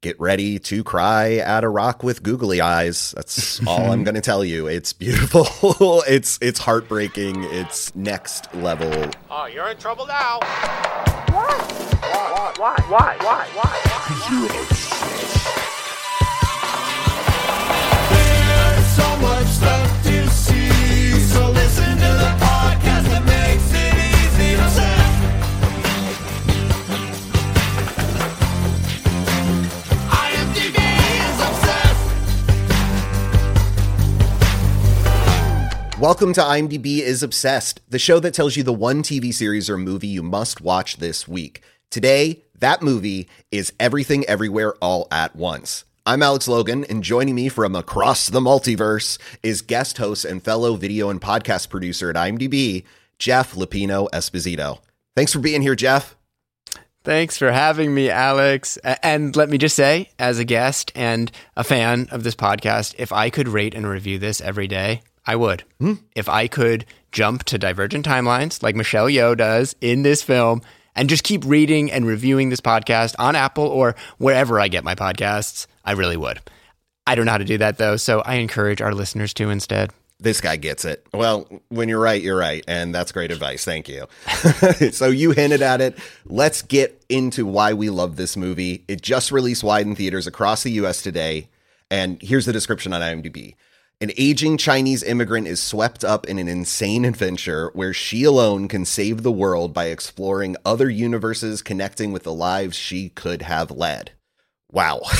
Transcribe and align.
get 0.00 0.18
ready 0.20 0.58
to 0.58 0.84
cry 0.84 1.36
at 1.36 1.64
a 1.64 1.68
rock 1.68 2.02
with 2.02 2.22
googly 2.22 2.60
eyes. 2.60 3.12
That's 3.16 3.64
all 3.66 3.90
I'm 3.90 4.04
going 4.08 4.14
to 4.14 4.20
tell 4.20 4.44
you. 4.44 4.66
It's 4.66 4.92
beautiful. 4.92 6.02
it's 6.08 6.38
it's 6.40 6.58
heartbreaking. 6.58 7.44
It's 7.44 7.94
next 7.94 8.54
level. 8.54 9.10
Oh, 9.30 9.46
you're 9.46 9.68
in 9.68 9.76
trouble 9.78 10.06
now. 10.06 10.40
Why? 11.30 11.58
Why? 12.00 12.54
Why? 12.56 12.76
Why? 12.88 13.16
Why? 13.20 13.48
Why? 13.54 14.48
There's 14.48 15.67
Welcome 36.00 36.32
to 36.34 36.40
IMDb 36.40 37.00
is 37.00 37.24
Obsessed, 37.24 37.80
the 37.90 37.98
show 37.98 38.20
that 38.20 38.32
tells 38.32 38.56
you 38.56 38.62
the 38.62 38.72
one 38.72 39.02
TV 39.02 39.34
series 39.34 39.68
or 39.68 39.76
movie 39.76 40.06
you 40.06 40.22
must 40.22 40.60
watch 40.60 40.98
this 40.98 41.26
week. 41.26 41.60
Today, 41.90 42.44
that 42.60 42.82
movie 42.82 43.28
is 43.50 43.72
Everything 43.80 44.24
Everywhere 44.26 44.74
All 44.74 45.08
at 45.10 45.34
Once. 45.34 45.82
I'm 46.06 46.22
Alex 46.22 46.46
Logan, 46.46 46.84
and 46.84 47.02
joining 47.02 47.34
me 47.34 47.48
from 47.48 47.74
across 47.74 48.28
the 48.28 48.38
multiverse 48.38 49.18
is 49.42 49.60
guest 49.60 49.98
host 49.98 50.24
and 50.24 50.40
fellow 50.40 50.76
video 50.76 51.10
and 51.10 51.20
podcast 51.20 51.68
producer 51.68 52.10
at 52.10 52.14
IMDb, 52.14 52.84
Jeff 53.18 53.56
Lupino 53.56 54.08
Esposito. 54.10 54.78
Thanks 55.16 55.32
for 55.32 55.40
being 55.40 55.62
here, 55.62 55.74
Jeff. 55.74 56.14
Thanks 57.02 57.36
for 57.36 57.50
having 57.50 57.92
me, 57.92 58.08
Alex. 58.08 58.76
And 59.02 59.34
let 59.34 59.48
me 59.48 59.58
just 59.58 59.74
say, 59.74 60.10
as 60.16 60.38
a 60.38 60.44
guest 60.44 60.92
and 60.94 61.32
a 61.56 61.64
fan 61.64 62.06
of 62.12 62.22
this 62.22 62.36
podcast, 62.36 62.94
if 62.98 63.12
I 63.12 63.30
could 63.30 63.48
rate 63.48 63.74
and 63.74 63.84
review 63.84 64.20
this 64.20 64.40
every 64.40 64.68
day, 64.68 65.02
I 65.26 65.36
would. 65.36 65.64
Hmm. 65.80 65.94
If 66.14 66.28
I 66.28 66.48
could 66.48 66.84
jump 67.12 67.44
to 67.44 67.58
divergent 67.58 68.06
timelines 68.06 68.62
like 68.62 68.76
Michelle 68.76 69.06
Yeoh 69.06 69.36
does 69.36 69.74
in 69.80 70.02
this 70.02 70.22
film 70.22 70.62
and 70.94 71.08
just 71.08 71.24
keep 71.24 71.44
reading 71.44 71.90
and 71.90 72.06
reviewing 72.06 72.48
this 72.48 72.60
podcast 72.60 73.14
on 73.18 73.36
Apple 73.36 73.66
or 73.66 73.94
wherever 74.18 74.60
I 74.60 74.68
get 74.68 74.84
my 74.84 74.94
podcasts, 74.94 75.66
I 75.84 75.92
really 75.92 76.16
would. 76.16 76.40
I 77.06 77.14
don't 77.14 77.24
know 77.24 77.32
how 77.32 77.38
to 77.38 77.44
do 77.44 77.58
that 77.58 77.78
though, 77.78 77.96
so 77.96 78.20
I 78.20 78.34
encourage 78.34 78.82
our 78.82 78.94
listeners 78.94 79.32
to 79.34 79.48
instead. 79.48 79.90
This 80.20 80.40
guy 80.40 80.56
gets 80.56 80.84
it. 80.84 81.06
Well, 81.14 81.48
when 81.68 81.88
you're 81.88 82.00
right, 82.00 82.20
you're 82.20 82.36
right. 82.36 82.64
And 82.66 82.92
that's 82.92 83.12
great 83.12 83.30
advice. 83.30 83.64
Thank 83.64 83.88
you. 83.88 84.06
so 84.90 85.06
you 85.06 85.30
hinted 85.30 85.62
at 85.62 85.80
it. 85.80 85.96
Let's 86.26 86.60
get 86.60 87.02
into 87.08 87.46
why 87.46 87.72
we 87.72 87.88
love 87.88 88.16
this 88.16 88.36
movie. 88.36 88.84
It 88.88 89.00
just 89.00 89.30
released 89.30 89.62
wide 89.62 89.86
in 89.86 89.94
theaters 89.94 90.26
across 90.26 90.64
the 90.64 90.72
US 90.72 91.02
today. 91.02 91.48
And 91.88 92.20
here's 92.20 92.46
the 92.46 92.52
description 92.52 92.92
on 92.92 93.00
IMDb. 93.00 93.54
An 94.00 94.12
aging 94.16 94.58
Chinese 94.58 95.02
immigrant 95.02 95.48
is 95.48 95.60
swept 95.60 96.04
up 96.04 96.24
in 96.26 96.38
an 96.38 96.46
insane 96.46 97.04
adventure 97.04 97.72
where 97.74 97.92
she 97.92 98.22
alone 98.22 98.68
can 98.68 98.84
save 98.84 99.24
the 99.24 99.32
world 99.32 99.74
by 99.74 99.86
exploring 99.86 100.54
other 100.64 100.88
universes 100.88 101.62
connecting 101.62 102.12
with 102.12 102.22
the 102.22 102.32
lives 102.32 102.76
she 102.76 103.08
could 103.08 103.42
have 103.42 103.72
led. 103.72 104.12
Wow. 104.70 105.00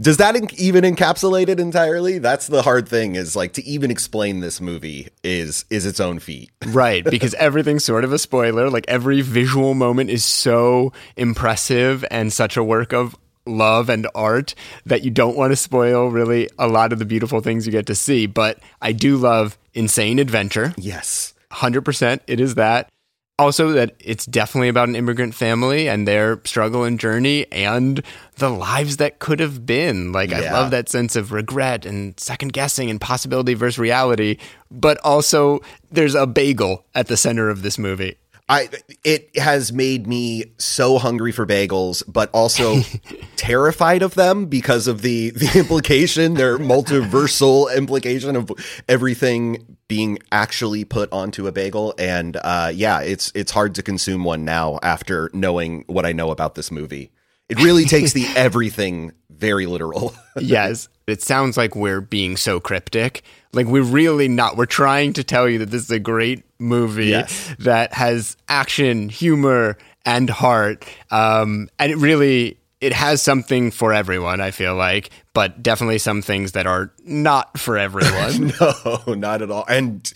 Does 0.00 0.16
that 0.16 0.32
en- 0.34 0.48
even 0.56 0.82
encapsulate 0.82 1.48
it 1.48 1.60
entirely? 1.60 2.18
That's 2.18 2.48
the 2.48 2.62
hard 2.62 2.88
thing 2.88 3.14
is 3.14 3.36
like 3.36 3.52
to 3.52 3.64
even 3.64 3.92
explain 3.92 4.40
this 4.40 4.60
movie 4.60 5.10
is 5.22 5.64
is 5.70 5.86
its 5.86 6.00
own 6.00 6.18
feat. 6.18 6.50
Right, 6.66 7.04
because 7.04 7.34
everything's 7.34 7.84
sort 7.84 8.02
of 8.02 8.12
a 8.12 8.18
spoiler. 8.18 8.68
Like 8.68 8.86
every 8.88 9.20
visual 9.20 9.74
moment 9.74 10.10
is 10.10 10.24
so 10.24 10.92
impressive 11.16 12.04
and 12.10 12.32
such 12.32 12.56
a 12.56 12.64
work 12.64 12.92
of 12.92 13.14
love 13.46 13.88
and 13.88 14.06
art 14.14 14.54
that 14.86 15.02
you 15.02 15.10
don't 15.10 15.36
want 15.36 15.52
to 15.52 15.56
spoil 15.56 16.08
really 16.08 16.48
a 16.58 16.68
lot 16.68 16.92
of 16.92 16.98
the 16.98 17.04
beautiful 17.04 17.40
things 17.40 17.66
you 17.66 17.72
get 17.72 17.86
to 17.86 17.94
see. 17.94 18.26
But 18.26 18.58
I 18.80 18.92
do 18.92 19.16
love 19.16 19.58
Insane 19.74 20.18
Adventure. 20.18 20.74
Yes. 20.76 21.34
100% 21.52 22.20
it 22.26 22.40
is 22.40 22.54
that. 22.56 22.88
Also, 23.36 23.72
that 23.72 23.96
it's 23.98 24.26
definitely 24.26 24.68
about 24.68 24.88
an 24.88 24.94
immigrant 24.94 25.34
family 25.34 25.88
and 25.88 26.06
their 26.06 26.40
struggle 26.44 26.84
and 26.84 27.00
journey 27.00 27.46
and 27.50 28.00
the 28.36 28.48
lives 28.48 28.98
that 28.98 29.18
could 29.18 29.40
have 29.40 29.66
been. 29.66 30.12
Like, 30.12 30.32
I 30.32 30.52
love 30.52 30.70
that 30.70 30.88
sense 30.88 31.16
of 31.16 31.32
regret 31.32 31.84
and 31.84 32.18
second 32.18 32.52
guessing 32.52 32.90
and 32.90 33.00
possibility 33.00 33.54
versus 33.54 33.76
reality. 33.76 34.36
But 34.70 34.98
also, 34.98 35.62
there's 35.90 36.14
a 36.14 36.28
bagel 36.28 36.84
at 36.94 37.08
the 37.08 37.16
center 37.16 37.50
of 37.50 37.62
this 37.62 37.76
movie. 37.76 38.16
I 38.48 38.68
it 39.04 39.36
has 39.38 39.72
made 39.72 40.06
me 40.06 40.52
so 40.58 40.98
hungry 40.98 41.32
for 41.32 41.46
bagels, 41.46 42.02
but 42.06 42.30
also 42.34 42.82
terrified 43.36 44.02
of 44.02 44.14
them 44.14 44.46
because 44.46 44.86
of 44.86 45.00
the 45.02 45.30
the 45.30 45.50
implication, 45.58 46.34
their 46.34 46.58
multiversal 46.58 47.74
implication 47.76 48.36
of 48.36 48.50
everything 48.88 49.78
being 49.88 50.18
actually 50.30 50.84
put 50.84 51.10
onto 51.10 51.46
a 51.46 51.52
bagel. 51.52 51.94
And 51.98 52.36
uh, 52.36 52.70
yeah, 52.74 53.00
it's 53.00 53.32
it's 53.34 53.50
hard 53.50 53.74
to 53.76 53.82
consume 53.82 54.24
one 54.24 54.44
now 54.44 54.78
after 54.82 55.30
knowing 55.32 55.84
what 55.86 56.04
I 56.04 56.12
know 56.12 56.30
about 56.30 56.54
this 56.54 56.70
movie. 56.70 57.12
It 57.48 57.62
really 57.62 57.84
takes 57.84 58.12
the 58.12 58.26
everything 58.36 59.12
very 59.30 59.66
literal. 59.66 60.14
yes. 60.38 60.88
It 61.06 61.22
sounds 61.22 61.58
like 61.58 61.76
we're 61.76 62.00
being 62.00 62.36
so 62.38 62.58
cryptic. 62.58 63.22
Like 63.52 63.66
we're 63.66 63.82
really 63.82 64.28
not. 64.28 64.56
We're 64.56 64.64
trying 64.64 65.12
to 65.14 65.24
tell 65.24 65.48
you 65.48 65.58
that 65.58 65.70
this 65.70 65.82
is 65.82 65.90
a 65.90 65.98
great 65.98 66.42
movie 66.64 67.06
Yes. 67.06 67.54
that 67.60 67.92
has 67.92 68.36
action, 68.48 69.08
humor, 69.08 69.76
and 70.04 70.28
heart. 70.28 70.84
Um, 71.10 71.68
and 71.78 71.92
it 71.92 71.96
really 71.96 72.58
it 72.80 72.92
has 72.92 73.22
something 73.22 73.70
for 73.70 73.94
everyone, 73.94 74.42
I 74.42 74.50
feel 74.50 74.74
like, 74.74 75.08
but 75.32 75.62
definitely 75.62 75.96
some 75.96 76.20
things 76.20 76.52
that 76.52 76.66
are 76.66 76.92
not 77.06 77.58
for 77.58 77.78
everyone. 77.78 78.52
No, 78.60 79.14
not 79.14 79.40
at 79.40 79.50
all. 79.50 79.64
And 79.68 80.12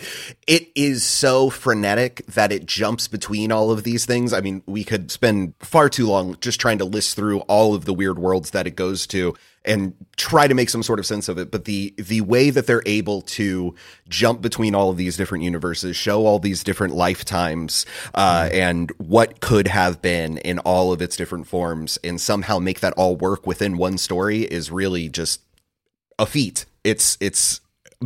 it 0.47 0.69
is 0.75 1.03
so 1.03 1.49
frenetic 1.49 2.27
that 2.27 2.53
it 2.53 2.67
jumps 2.67 3.09
between 3.09 3.53
all 3.53 3.71
of 3.71 3.85
these 3.85 4.05
things. 4.05 4.35
I 4.35 4.43
mean, 4.43 4.63
we 4.67 4.85
could 4.85 5.11
spend 5.11 5.55
far 5.61 5.89
too 5.89 6.07
long 6.09 6.37
just 6.43 6.61
trying 6.61 6.77
to 6.79 6.85
list 6.85 7.17
through 7.17 7.39
all 7.41 7.75
of 7.75 7.87
the 7.87 7.95
weird 7.95 8.19
worlds 8.19 8.51
that 8.51 8.67
it 8.67 8.77
goes 8.77 9.07
to 9.09 9.35
and 9.69 9.95
try 10.17 10.49
to 10.49 10.55
make 10.55 10.71
some 10.71 10.83
sort 10.83 10.99
of 10.99 11.07
sense 11.07 11.29
of 11.29 11.39
it. 11.39 11.51
But 11.51 11.67
the 11.67 11.95
the 11.97 12.23
way 12.23 12.51
that 12.51 12.67
they're 12.67 12.83
able 12.87 13.23
to 13.23 13.75
jump 14.09 14.41
between 14.41 14.75
all 14.75 14.91
of 14.91 14.97
these 14.97 15.17
different 15.17 15.45
universes, 15.45 15.97
show 15.97 16.27
all 16.27 16.39
these 16.39 16.65
different 16.65 16.95
lifetimes, 16.95 17.87
uh, 18.15 18.49
and 18.53 18.91
what 18.99 19.41
could 19.41 19.69
have 19.69 20.03
been 20.03 20.39
in 20.39 20.59
all 20.61 20.93
of 20.93 21.03
its 21.03 21.17
different 21.17 21.47
forms, 21.47 21.99
and 22.03 22.21
somehow 22.21 22.59
make 22.59 22.81
that 22.81 22.95
all 22.95 23.15
work 23.15 23.47
within 23.47 23.77
one 23.77 23.99
story 23.99 24.43
is 24.43 24.73
really 24.73 25.09
just 25.09 25.43
a 26.19 26.27
feat. 26.27 26.65
It's 26.83 27.19
it's 27.21 27.61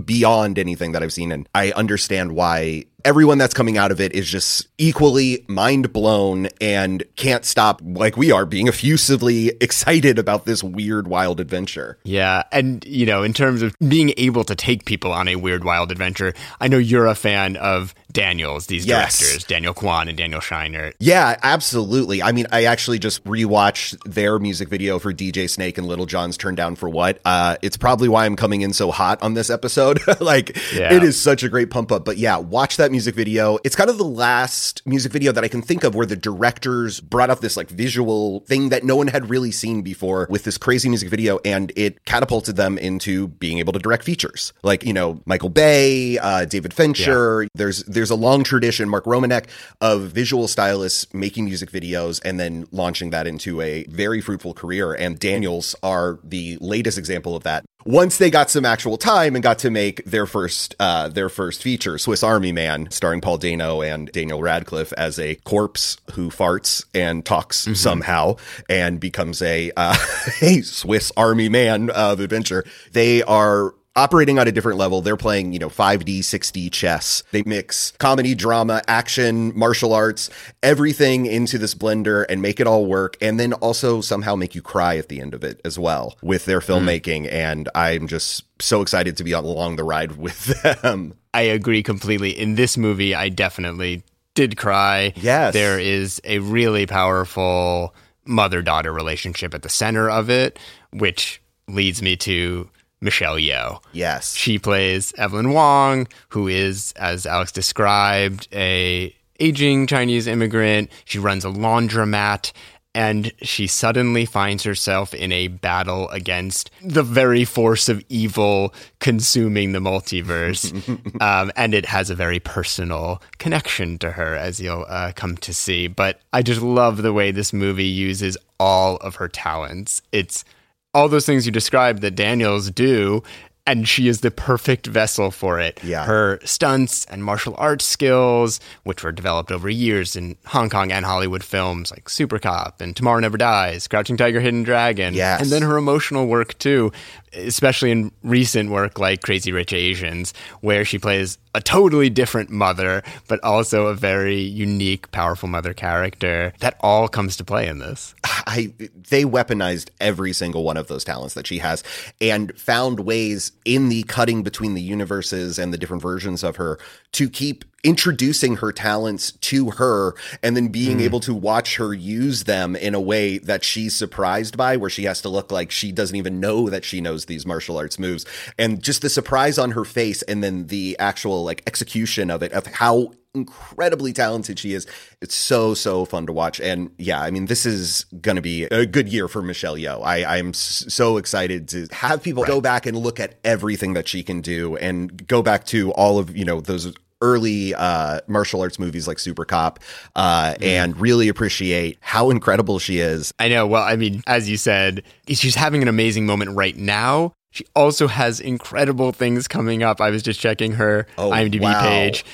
beyond 0.05 0.59
anything 0.59 0.93
that 0.93 1.03
I've 1.03 1.13
seen, 1.13 1.33
and 1.33 1.49
I 1.55 1.71
understand 1.73 2.33
why 2.33 2.87
everyone 3.05 3.39
that's 3.39 3.55
coming 3.55 3.77
out 3.79 3.91
of 3.91 4.01
it 4.01 4.13
is 4.15 4.29
just 4.29 4.69
equally 4.79 5.45
mind 5.49 5.93
blown 5.93 6.49
and 6.61 7.03
can't 7.17 7.45
stop, 7.45 7.81
like 7.85 8.17
we 8.17 8.31
are, 8.33 8.45
being 8.47 8.69
effusively 8.69 9.49
excited 9.61 10.19
about 10.19 10.45
this 10.45 10.63
weird, 10.63 11.07
wild 11.09 11.41
adventure. 11.41 11.99
Yeah, 12.05 12.43
and 12.53 12.85
you 12.85 13.07
know, 13.07 13.23
in 13.23 13.33
terms 13.33 13.63
of 13.63 13.75
being 13.87 14.13
able 14.17 14.45
to 14.45 14.55
take 14.55 14.85
people 14.85 15.13
on 15.13 15.29
a 15.29 15.37
weird 15.37 15.65
wild 15.65 15.91
adventure, 15.93 16.35
I 16.61 16.69
know 16.69 16.79
you're 16.79 17.07
a 17.07 17.15
fan 17.15 17.57
of 17.57 17.95
Daniels, 18.13 18.67
these 18.67 18.85
Yes. 18.87 19.19
directors, 19.19 19.45
Daniel 19.45 19.73
Kwan 19.75 20.09
and 20.09 20.19
Daniel 20.19 20.41
Scheinert. 20.41 20.93
Yeah, 21.01 21.37
absolutely. 21.43 22.23
I 22.23 22.33
mean, 22.33 22.47
I 22.53 22.65
actually 22.65 22.99
just 22.99 23.25
rewatched 23.25 23.97
their 24.05 24.39
music 24.39 24.69
video 24.69 24.99
for 24.99 25.13
DJ 25.15 25.49
Snake 25.49 25.79
and 25.79 25.87
Lil 25.87 26.05
Jon's 26.07 26.37
Turn 26.37 26.55
Down 26.55 26.77
for 26.77 26.89
What. 26.91 27.21
Uh, 27.25 27.57
it's 27.63 27.77
probably 27.79 28.09
why 28.09 28.27
I'm 28.27 28.37
coming 28.37 28.61
in 28.61 28.73
so 28.75 28.91
hot 28.91 29.23
on 29.23 29.33
this 29.35 29.49
episode. 29.49 30.01
like, 30.21 30.57
Yeah. 30.75 30.93
it 30.93 31.03
is 31.03 31.19
such 31.21 31.43
a 31.43 31.49
great 31.49 31.71
pump 31.71 31.91
up. 31.91 32.05
But 32.05 32.19
yeah, 32.19 32.37
watch 32.37 32.77
that 32.77 32.92
music 32.93 33.17
video. 33.17 33.59
It's 33.65 33.75
kind 33.75 33.91
of 33.91 33.99
the 33.99 34.05
last 34.05 34.87
music 34.87 35.11
video 35.11 35.33
that 35.33 35.43
I 35.43 35.49
can 35.49 35.63
think 35.63 35.83
of 35.83 35.97
where 35.97 36.07
the 36.07 36.15
directors 36.15 37.01
brought 37.01 37.31
up 37.31 37.41
this 37.41 37.57
like 37.57 37.69
visual 37.69 38.41
thing 38.41 38.69
that 38.69 38.85
no 38.85 38.95
one 38.95 39.09
had 39.09 39.29
really 39.29 39.51
seen 39.51 39.83
before 39.83 40.29
with 40.31 40.45
this 40.45 40.59
crazy 40.59 40.89
music 40.89 41.09
video, 41.09 41.41
and 41.45 41.73
it 41.75 42.05
catapulted 42.05 42.55
them 42.55 42.79
into 42.79 43.29
being 43.29 43.59
able 43.59 43.73
to 43.73 43.81
direct 43.81 44.05
features. 44.05 44.53
Like, 44.63 44.85
you 44.85 44.93
know, 44.93 45.21
Michael 45.25 45.49
Bay, 45.49 46.19
uh, 46.19 46.45
David 46.45 46.73
Fincher. 46.73 47.49
There's 47.55 47.83
there's 47.85 48.11
a 48.11 48.15
long 48.15 48.45
tradition, 48.45 48.89
Mark 48.89 49.07
Romanek, 49.07 49.47
of 49.81 50.03
visual 50.03 50.47
stylists 50.47 51.13
making 51.13 51.47
music 51.47 51.73
videos 51.73 52.21
and 52.25 52.39
then 52.39 52.67
launching 52.71 53.11
that 53.11 53.27
into 53.27 53.61
a 53.61 53.85
very 53.85 54.21
fruitful 54.21 54.55
career. 54.55 54.93
And 54.93 55.19
Daniels 55.19 55.75
are 55.83 56.21
the 56.23 56.59
latest 56.61 56.99
example 56.99 57.35
of 57.35 57.43
that. 57.43 57.65
Once 57.85 58.19
they 58.19 58.31
got 58.31 58.49
some 58.49 58.65
actual 58.65 58.97
time 58.97 59.35
and 59.35 59.43
got 59.43 59.59
to 59.59 59.71
make 59.71 60.05
their 60.05 60.27
first 60.27 60.77
uh, 60.79 61.09
their 61.09 61.29
first 61.29 61.63
feature, 61.63 61.99
Swiss 61.99 62.23
Army 62.23 62.53
Man, 62.53 62.82
starring 62.91 63.21
Paul 63.21 63.39
Dano 63.39 63.83
and 63.83 64.11
Daniel 64.13 64.43
Radcliffe 64.43 64.93
as 64.95 65.19
a 65.19 65.35
corpse 65.37 65.97
who 66.13 66.31
farts 66.31 66.85
and 66.95 67.25
talks 67.25 67.69
somehow 67.79 68.37
and 68.69 68.99
becomes 69.01 69.43
a 69.43 69.73
uh, 69.77 69.97
a 70.41 70.63
Swiss 70.63 71.13
Army 71.17 71.49
Man 71.49 71.91
of 71.91 72.21
adventure. 72.21 72.65
They 72.93 73.23
are 73.23 73.75
operating 73.95 74.39
on 74.39 74.49
a 74.49 74.53
different 74.53 74.79
level. 74.79 75.03
They're 75.03 75.17
playing, 75.17 75.53
you 75.53 75.59
know, 75.59 75.69
5D, 75.69 76.21
6D 76.21 76.73
chess. 76.73 77.23
They 77.31 77.43
mix 77.45 77.93
comedy, 77.99 78.35
drama, 78.35 78.83
action, 78.89 79.57
martial 79.57 79.93
arts, 79.93 80.31
everything 80.63 81.27
into 81.27 81.59
this 81.59 81.75
blender 81.75 82.25
and 82.29 82.41
make 82.41 82.61
it 82.61 82.67
all 82.67 82.87
work. 82.87 83.17
And 83.21 83.39
then 83.39 83.53
also 83.55 84.01
somehow 84.01 84.35
make 84.35 84.55
you 84.55 84.63
cry 84.63 84.97
at 84.97 85.09
the 85.09 85.21
end 85.21 85.35
of 85.35 85.45
it 85.45 85.61
as 85.65 85.79
well 85.79 86.17
with 86.23 86.45
their 86.45 86.61
mm. 86.61 86.67
filmmaking. 86.67 87.31
And 87.31 87.69
I'm 87.75 88.07
just 88.07 88.45
so 88.61 88.81
excited 88.81 89.17
to 89.19 89.25
be 89.25 89.33
along 89.33 89.77
the 89.77 89.85
ride 89.85 90.13
with 90.17 90.63
them. 90.63 91.15
I 91.35 91.43
agree 91.43 91.83
completely. 91.83 92.31
In 92.31 92.55
this 92.55 92.77
movie, 92.77 93.15
I 93.15 93.29
definitely 93.29 94.03
did 94.35 94.57
cry. 94.57 95.13
Yes. 95.17 95.53
There 95.53 95.79
is 95.79 96.21
a 96.25 96.39
really 96.39 96.87
powerful 96.87 97.95
mother 98.25 98.63
daughter 98.63 98.93
relationship 98.93 99.55
at 99.55 99.63
the 99.63 99.69
center 99.69 100.09
of 100.09 100.31
it, 100.31 100.59
which 100.91 101.41
leads 101.69 102.03
me 102.03 102.17
to 102.17 102.69
Michelle 103.03 103.37
Yeoh. 103.37 103.83
Yes. 103.93 104.35
She 104.35 104.59
plays 104.59 105.13
Evelyn 105.19 105.51
Wong, 105.53 106.09
who 106.31 106.49
is, 106.49 106.93
as 106.97 107.27
Alex 107.27 107.53
described, 107.53 108.49
a 108.53 109.15
aging 109.41 109.87
Chinese 109.87 110.27
immigrant. 110.27 110.91
She 111.05 111.19
runs 111.19 111.45
a 111.45 111.49
laundromat 111.49 112.53
and 112.95 113.33
she 113.41 113.67
suddenly 113.67 114.27
finds 114.27 114.65
herself 114.65 115.15
in 115.15 115.33
a 115.33 115.49
battle 115.49 116.09
against 116.11 116.71
the 116.83 117.03
very 117.03 117.45
force 117.45 117.89
of 117.89 118.05
evil 118.09 118.75
consuming 119.01 119.73
the 119.73 119.79
multiverse. 119.79 120.73
um, 121.23 121.51
and 121.57 121.73
it 121.75 121.87
has 121.87 122.11
a 122.11 122.15
very 122.15 122.39
personal 122.39 123.23
connection 123.39 123.99
to 123.99 124.11
her, 124.13 124.37
as 124.37 124.61
you'll 124.61 124.85
uh, 124.89 125.13
come 125.17 125.37
to 125.39 125.55
see. 125.55 125.87
But 125.87 126.21
I 126.33 126.43
just 126.43 126.61
love 126.61 127.01
the 127.01 127.15
way 127.15 127.31
this 127.31 127.53
movie 127.53 127.85
uses 127.85 128.37
all 128.61 128.97
of 128.97 129.17
her 129.17 129.29
talents. 129.29 130.03
It's 130.13 130.45
all 130.95 131.09
those 131.09 131.27
things 131.27 131.47
you 131.47 131.53
described 131.53 132.03
that 132.03 132.15
Daniels 132.15 132.71
do, 132.71 133.23
and 133.67 133.89
she 133.89 134.09
is 134.09 134.23
the 134.23 134.31
perfect 134.31 134.87
vessel 134.89 135.31
for 135.31 135.61
it. 135.61 135.79
Yeah. 135.85 136.05
Her 136.05 136.41
stunts 136.45 137.05
and 137.07 137.23
martial 137.23 137.55
arts 137.59 137.85
skills, 137.85 138.59
which 138.83 139.05
were 139.05 139.13
developed 139.13 139.53
over 139.53 139.71
years 139.71 140.17
in 140.17 140.37
Hong 140.47 140.69
Kong 140.69 140.91
and 140.91 141.05
Hollywood 141.05 141.45
films 141.45 141.91
like 141.91 142.07
Supercop 142.07 142.81
and 142.81 142.97
Tomorrow 142.97 143.21
Never 143.21 143.39
Dies, 143.39 143.87
Crouching 143.87 144.17
Tiger, 144.17 144.41
Hidden 144.41 144.65
Dragon. 144.65 145.15
Yes. 145.15 145.41
And 145.41 145.51
then 145.51 145.63
her 145.63 145.77
emotional 145.77 146.27
work 146.27 146.59
too, 146.59 146.91
especially 147.33 147.93
in 147.93 148.11
recent 148.25 148.71
work 148.71 148.99
like 148.99 149.23
Crazy 149.23 149.53
Rich 149.53 149.73
Asians, 149.73 150.35
where 150.61 150.85
she 150.85 150.99
plays 150.99 151.39
a 151.55 151.61
totally 151.61 152.11
different 152.11 152.51
mother, 152.51 153.03
but 153.29 153.43
also 153.45 153.87
a 153.87 153.95
very 153.95 154.41
unique, 154.41 155.11
powerful 155.11 155.49
mother 155.49 155.75
character. 155.75 156.53
That 156.61 156.77
all 156.81 157.09
comes 157.09 157.37
to 157.37 157.45
play 157.45 157.67
in 157.67 157.79
this. 157.79 158.15
I 158.25 158.73
they 159.11 159.25
weaponized 159.25 159.91
every 160.01 160.33
single 160.33 160.65
one 160.65 160.77
of 160.77 160.89
those 160.89 161.05
talents 161.05 161.35
that 161.35 161.47
she 161.47 161.59
has 161.59 161.83
and 162.21 162.59
found 162.59 163.01
ways 163.01 163.53
in 163.65 163.89
the 163.89 164.03
cutting 164.05 164.43
between 164.43 164.75
the 164.75 164.83
universes 164.83 165.59
and 165.59 165.73
the 165.73 165.79
different 165.79 166.03
versions 166.03 166.43
of 166.43 166.57
her 166.57 166.79
to 167.13 167.29
keep 167.29 167.65
introducing 167.85 168.57
her 168.57 168.73
talents 168.73 169.33
to 169.33 169.71
her 169.71 170.15
and 170.43 170.57
then 170.57 170.69
being 170.69 170.99
mm. 170.99 171.03
able 171.03 171.21
to 171.21 171.35
watch 171.35 171.77
her 171.77 171.93
use 171.93 172.45
them 172.45 172.77
in 172.77 172.95
a 172.95 173.01
way 173.01 173.39
that 173.39 173.65
she's 173.65 173.95
surprised 173.95 174.57
by 174.57 174.77
where 174.77 174.91
she 174.91 175.05
has 175.05 175.21
to 175.21 175.29
look 175.29 175.51
like 175.51 175.71
she 175.71 175.91
doesn't 175.91 176.17
even 176.17 176.39
know 176.39 176.69
that 176.69 176.85
she 176.85 177.01
knows 177.01 177.25
these 177.25 177.45
martial 177.45 177.77
arts 177.77 177.99
moves 177.99 178.25
and 178.59 178.83
just 178.83 179.03
the 179.03 179.11
surprise 179.11 179.59
on 179.59 179.73
her 179.73 179.85
face 179.85 180.23
and 180.23 180.45
then 180.45 180.69
the 180.69 180.97
actual 180.99 181.43
like 181.43 181.63
execution 181.67 182.31
of 182.31 182.43
it 182.43 182.53
of 182.53 182.67
how 182.67 183.11
incredibly 183.35 184.13
talented 184.13 184.59
she 184.59 184.75
is. 184.75 184.87
It's 185.21 185.35
so 185.35 185.75
so 185.75 186.05
fun 186.05 186.27
to 186.27 186.33
watch, 186.33 186.61
and 186.61 186.91
yeah, 186.99 187.21
I 187.21 187.31
mean, 187.31 187.47
this 187.47 187.65
is 187.65 188.05
going 188.21 188.37
to 188.37 188.43
be 188.43 188.65
a 188.65 188.87
good 188.87 189.09
year 189.09 189.29
for 189.29 189.43
Michelle 189.43 189.77
Yeoh. 189.77 190.05
I 190.05 190.39
I'm 190.39 190.51
s- 190.51 190.85
so 190.89 191.17
excited 191.17 191.69
to 191.69 191.87
have 191.93 192.23
people 192.23 192.45
go 192.45 192.61
back 192.61 192.87
and 192.87 192.97
look 192.97 193.21
at 193.21 193.39
everything 193.45 193.95
that 193.95 194.09
she 194.09 194.23
can 194.23 194.41
do, 194.41 194.77
and 194.77 195.27
go 195.27 195.43
back 195.43 195.65
to 195.67 195.93
all 195.93 196.19
of 196.19 196.37
you 196.37 196.45
know 196.45 196.61
those 196.61 196.93
early 197.23 197.75
uh 197.75 198.21
martial 198.27 198.61
arts 198.61 198.79
movies 198.79 199.09
like 199.09 199.19
super 199.19 199.45
cop 199.47 199.79
uh 200.17 200.55
and 200.61 201.01
really 201.01 201.29
appreciate 201.29 201.97
how 202.01 202.29
incredible 202.29 202.79
she 202.79 202.99
is 202.99 203.33
I 203.39 203.49
know. 203.49 203.67
Well, 203.67 203.83
I 203.83 203.97
mean, 203.97 204.23
as 204.27 204.51
you 204.51 204.57
said, 204.59 205.03
she's 205.29 205.55
having 205.55 205.81
an 205.81 205.89
amazing 205.89 206.27
moment 206.27 206.57
right 206.57 206.77
now. 206.77 207.33
She 207.51 207.65
also 207.77 208.07
has 208.09 208.41
incredible 208.41 209.13
things 209.13 209.47
coming 209.49 209.83
up. 209.83 210.01
I 210.01 210.11
was 210.11 210.23
just 210.23 210.41
checking 210.41 210.73
her 210.73 211.07
Oh, 211.19 211.31
IMDb 211.31 211.61
wow. 211.63 211.81
page. 211.81 212.25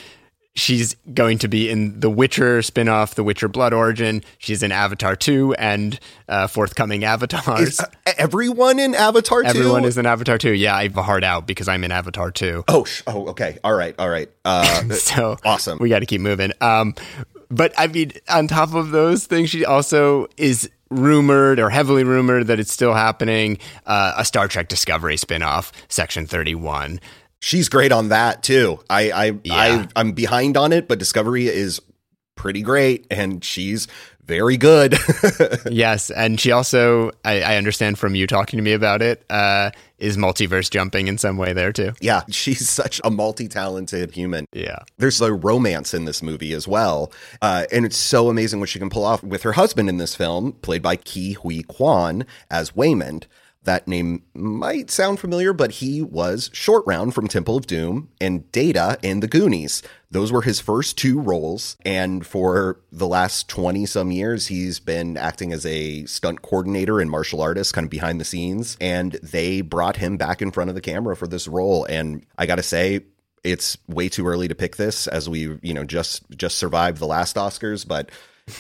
She's 0.59 0.95
going 1.15 1.39
to 1.39 1.49
be 1.49 1.71
in 1.71 2.01
the 2.01 2.11
Witcher 2.11 2.63
spin-off, 2.63 3.15
The 3.15 3.23
Witcher 3.23 3.49
Blood 3.49 3.73
Origin. 3.73 4.23
She's 4.39 4.63
in 4.63 4.73
Avatar 4.73 5.15
2 5.15 5.55
and 5.55 5.99
uh, 6.29 6.49
forthcoming 6.49 7.05
Avatars. 7.05 7.61
is 7.69 7.81
uh, 7.81 7.87
everyone 8.19 8.79
in 8.81 8.95
avatar 8.95 9.43
2? 9.43 9.49
Everyone 9.49 9.85
is 9.85 9.97
in 9.97 10.05
Avatar 10.05 10.37
2. 10.37 10.53
Yeah, 10.53 10.75
I 10.75 10.83
have 10.85 10.97
a 10.97 11.03
heart 11.03 11.23
out 11.23 11.47
because 11.47 11.69
I'm 11.69 11.85
in 11.85 11.93
Avatar 11.93 12.31
2. 12.33 12.65
oh 12.69 12.85
sh- 12.85 13.03
oh 13.07 13.29
okay 13.29 13.59
all 13.63 13.73
right 13.75 13.95
all 13.99 14.09
right 14.09 14.29
uh 14.45 14.89
so 14.91 15.37
awesome. 15.45 15.79
We 15.81 15.89
got 15.89 16.01
to 16.01 16.07
keep 16.07 16.21
moving. 16.21 16.53
Um, 16.61 16.95
but 17.51 17.73
I 17.79 17.87
mean, 17.87 18.13
on 18.29 18.49
top 18.49 18.75
of 18.75 18.91
those 18.91 19.27
things, 19.27 19.51
she 19.51 19.65
also 19.65 20.27
is 20.37 20.69
rumored 20.91 21.61
or 21.61 21.71
heavily 21.71 22.03
rumored 22.03 22.47
that 22.49 22.59
it's 22.59 22.73
still 22.73 22.95
happening. 22.95 23.59
Uh, 23.87 24.15
a 24.17 24.25
Star 24.25 24.49
Trek 24.49 24.69
Discovery 24.69 25.17
spinoff, 25.17 25.71
Section 25.89 26.27
Thirty 26.27 26.55
One. 26.55 26.99
She's 27.41 27.69
great 27.69 27.93
on 27.93 28.09
that 28.09 28.43
too. 28.43 28.81
I 28.91 29.11
I, 29.11 29.25
Yeah. 29.45 29.55
I 29.55 29.89
I'm 29.97 30.13
behind 30.13 30.57
on 30.57 30.73
it, 30.73 30.89
but 30.89 30.99
Discovery 30.99 31.47
is 31.47 31.81
pretty 32.35 32.63
great, 32.63 33.07
and 33.11 33.45
she's 33.45 33.89
very 34.25 34.57
good. 34.57 34.95
yes, 35.71 36.11
and 36.11 36.39
she 36.39 36.53
also, 36.53 37.11
I, 37.25 37.41
I 37.41 37.57
understand 37.57 37.99
from 37.99 38.15
you 38.15 38.27
talking 38.27 38.59
to 38.59 38.63
me 38.63 38.75
about 38.75 39.01
it, 39.01 39.25
uh, 39.31 39.71
is 39.99 40.17
multiverse 40.19 40.71
jumping 40.71 41.09
in 41.09 41.17
some 41.17 41.39
way 41.39 41.53
there 41.55 41.73
too. 41.73 41.93
yeah, 42.01 42.23
she's 42.31 42.69
such 42.69 43.01
a 43.05 43.11
multi-talented 43.11 44.13
human. 44.13 44.45
Yeah. 44.53 44.81
There's 44.99 45.21
a 45.21 45.33
romance 45.33 45.95
in 45.95 46.05
this 46.05 46.23
movie 46.23 46.53
as 46.53 46.69
well, 46.69 47.11
uh, 47.41 47.65
and 47.73 47.85
it's 47.87 47.97
so 47.97 48.29
amazing 48.29 48.61
what 48.61 48.69
she 48.69 48.79
can 48.79 48.91
pull 48.91 49.05
off 49.05 49.23
with 49.23 49.43
her 49.43 49.53
husband 49.53 49.89
in 49.89 49.97
this 49.97 50.15
film, 50.15 50.53
played 50.53 50.83
by 50.83 50.97
Ke 50.97 51.37
Huy 51.43 51.63
Quan 51.63 52.27
as 52.51 52.73
Waymond. 52.73 53.25
That 53.65 53.89
name 53.89 54.23
might 54.35 54.91
sound 54.91 55.21
familiar, 55.21 55.53
but 55.53 55.73
he 55.73 56.01
was 56.01 56.49
Short 56.53 56.85
Round 56.87 57.15
from 57.15 57.29
Temple 57.29 57.57
of 57.57 57.67
Doom 57.67 58.09
and 58.21 58.51
Data 58.53 58.99
in 59.03 59.21
The 59.21 59.27
Goonies. 59.27 59.83
Those 60.11 60.33
were 60.33 60.43
his 60.43 60.61
first 60.61 60.97
two 60.97 61.21
roles. 61.21 61.77
And 61.85 62.27
for 62.27 62.81
the 62.93 63.09
last 63.09 63.49
20 63.49 63.85
some 63.85 64.11
years, 64.11 64.47
he's 64.47 64.81
been 64.81 65.17
acting 65.17 65.53
as 65.53 65.67
a 65.67 66.07
stunt 66.07 66.41
coordinator 66.41 67.01
and 67.01 67.11
martial 67.11 67.43
artist, 67.43 67.75
kind 67.75 67.85
of 67.85 67.91
behind 67.91 68.21
the 68.21 68.25
scenes. 68.25 68.77
And 68.81 69.13
they 69.23 69.61
brought 69.61 69.97
him 69.97 70.17
back 70.17 70.41
in 70.41 70.51
front 70.51 70.71
of 70.71 70.75
the 70.75 70.81
camera 70.81 71.17
for 71.17 71.27
this 71.27 71.49
role. 71.49 71.85
And 71.85 72.25
I 72.39 72.47
got 72.47 72.57
to 72.57 72.63
say, 72.63 73.03
it's 73.45 73.77
way 73.87 74.09
too 74.09 74.27
early 74.27 74.49
to 74.49 74.55
pick 74.55 74.77
this 74.77 75.07
as 75.07 75.29
we, 75.29 75.59
you 75.63 75.75
know, 75.75 75.85
just 75.85 76.29
just 76.31 76.57
survived 76.59 76.99
the 76.99 77.07
last 77.07 77.37
Oscars, 77.37 77.87
but 77.87 78.11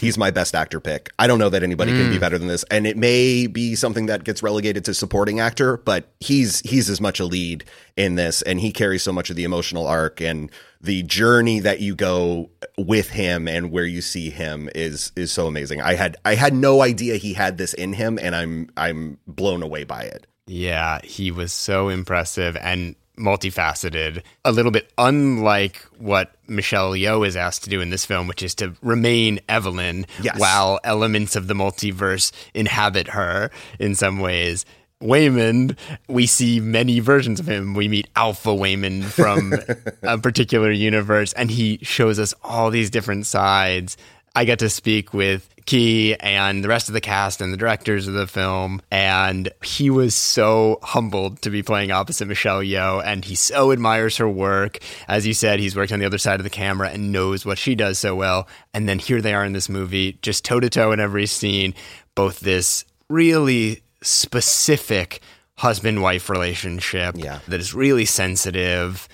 he's 0.00 0.19
my 0.19 0.31
best 0.31 0.55
actor 0.55 0.81
pick. 0.81 1.11
I 1.19 1.26
don't 1.26 1.38
know 1.38 1.49
that 1.49 1.62
anybody 1.62 1.93
can 1.93 2.08
be 2.08 2.14
hmm. 2.14 2.20
better 2.20 2.38
than 2.38 2.49
this, 2.49 2.64
and 2.70 2.87
it 2.87 2.96
may 2.96 3.46
be 3.46 3.75
something 3.75 4.06
that 4.06 4.25
gets 4.25 4.43
relegated 4.43 4.85
to 4.87 4.94
supporting 4.94 5.40
actor, 5.40 5.77
but 5.77 6.12
he's 6.20 6.60
he's 6.60 6.89
as 6.89 7.01
much 7.01 7.20
a 7.20 7.24
lead 7.24 7.65
in 7.96 8.15
this, 8.15 8.43
and 8.43 8.60
he 8.60 8.72
carries 8.72 9.03
so 9.03 9.12
much 9.12 9.31
of 9.31 9.36
the 9.36 9.44
emotional 9.44 9.86
arc 9.86 10.20
and 10.20 10.51
the 10.81 11.03
journey 11.03 11.60
that 11.60 11.81
you 11.81 11.94
go 11.94 12.51
with 12.77 13.10
him 13.10 13.48
and 13.48 13.70
where 13.72 13.84
you 13.84 14.01
see 14.01 14.31
him 14.31 14.69
is 14.74 15.12
is 15.17 15.32
so 15.32 15.46
amazing. 15.46 15.81
I 15.81 15.94
had 15.94 16.17
I 16.24 16.34
had 16.34 16.55
no 16.55 16.82
idea 16.82 17.17
he 17.17 17.32
had 17.32 17.58
this 17.58 17.74
in 17.74 17.93
him, 17.93 18.19
and 18.20 18.34
I'm 18.34 18.70
I'm 18.77 19.19
blown 19.27 19.62
away 19.62 19.84
by 19.84 20.03
it. 20.03 20.27
Yeah, 20.46 21.01
he 21.05 21.31
was 21.31 21.53
so 21.53 21.89
impressive 21.89 22.56
and 22.56 22.96
multifaceted. 23.19 24.22
A 24.44 24.53
little 24.53 24.70
bit 24.72 24.91
unlike 24.98 25.77
what 25.98 26.32
Michelle 26.46 26.93
Yeoh 26.93 27.27
is 27.27 27.37
asked 27.37 27.65
to 27.65 27.70
do 27.70 27.81
in 27.81 27.91
this 27.91 28.05
film, 28.05 28.27
which 28.27 28.43
is 28.43 28.55
to 28.56 28.75
remain 28.82 29.41
Evelyn 29.48 30.06
Yes. 30.22 30.39
while 30.39 30.81
elements 30.84 31.37
of 31.37 31.46
the 31.46 31.55
multiverse 31.55 32.32
inhabit 32.55 33.08
her 33.08 33.51
in 33.79 33.94
some 33.94 34.20
ways. 34.20 34.65
Waymond, 35.03 35.77
we 36.08 36.27
see 36.27 36.58
many 36.58 36.98
versions 36.98 37.39
of 37.39 37.46
him. 37.48 37.75
We 37.75 37.87
meet 37.87 38.08
Alpha 38.17 38.48
Waymond 38.51 39.05
from 39.05 39.55
a 40.03 40.19
particular 40.19 40.72
universe, 40.72 41.32
and 41.34 41.51
he 41.51 41.79
shows 41.82 42.19
us 42.19 42.34
all 42.43 42.70
these 42.70 42.91
different 42.91 43.27
sides. 43.27 43.96
I 44.34 44.44
got 44.44 44.58
to 44.60 44.69
speak 44.69 45.15
with 45.15 45.48
Ke 45.69 46.17
and 46.20 46.65
the 46.65 46.69
rest 46.69 46.89
of 46.89 46.94
the 46.94 47.01
cast 47.01 47.41
and 47.43 47.53
the 47.53 47.56
directors 47.58 48.08
of 48.08 48.15
the 48.15 48.27
film, 48.27 48.81
and 48.91 49.51
he 49.63 49.91
was 49.91 50.15
so 50.15 50.79
humbled 50.82 51.43
to 51.43 51.51
be 51.51 51.63
playing 51.63 51.91
opposite 51.91 52.27
Michelle 52.27 52.60
Yeoh, 52.60 53.03
and 53.05 53.25
he 53.25 53.34
so 53.34 53.70
admires 53.70 54.17
her 54.17 54.29
work. 54.29 54.79
As 55.06 55.27
you 55.27 55.34
said, 55.34 55.60
he's 55.60 55.77
worked 55.77 55.93
on 55.93 55.98
the 56.01 56.06
other 56.06 56.17
side 56.19 56.41
of 56.41 56.44
the 56.44 56.51
camera 56.51 56.89
and 56.89 57.13
knows 57.13 57.44
what 57.44 57.58
she 57.58 57.75
does 57.75 57.98
so 57.98 58.15
well. 58.15 58.48
And 58.72 58.89
then 58.89 58.98
here 58.98 59.20
they 59.20 59.34
are 59.34 59.44
in 59.44 59.53
this 59.53 59.69
movie, 59.69 60.19
just 60.22 60.44
toe 60.44 60.60
to 60.60 60.70
toe 60.70 60.93
in 60.93 61.01
every 61.01 61.27
scene, 61.27 61.75
both 62.15 62.41
this 62.41 62.84
really 63.10 63.82
specific 64.03 65.20
husband 65.56 66.01
wife 66.01 66.31
relationship 66.31 67.17
Yeah. 67.19 67.41
that 67.48 67.60
is 67.60 67.75
really 67.75 68.05
sensitive 68.05 69.08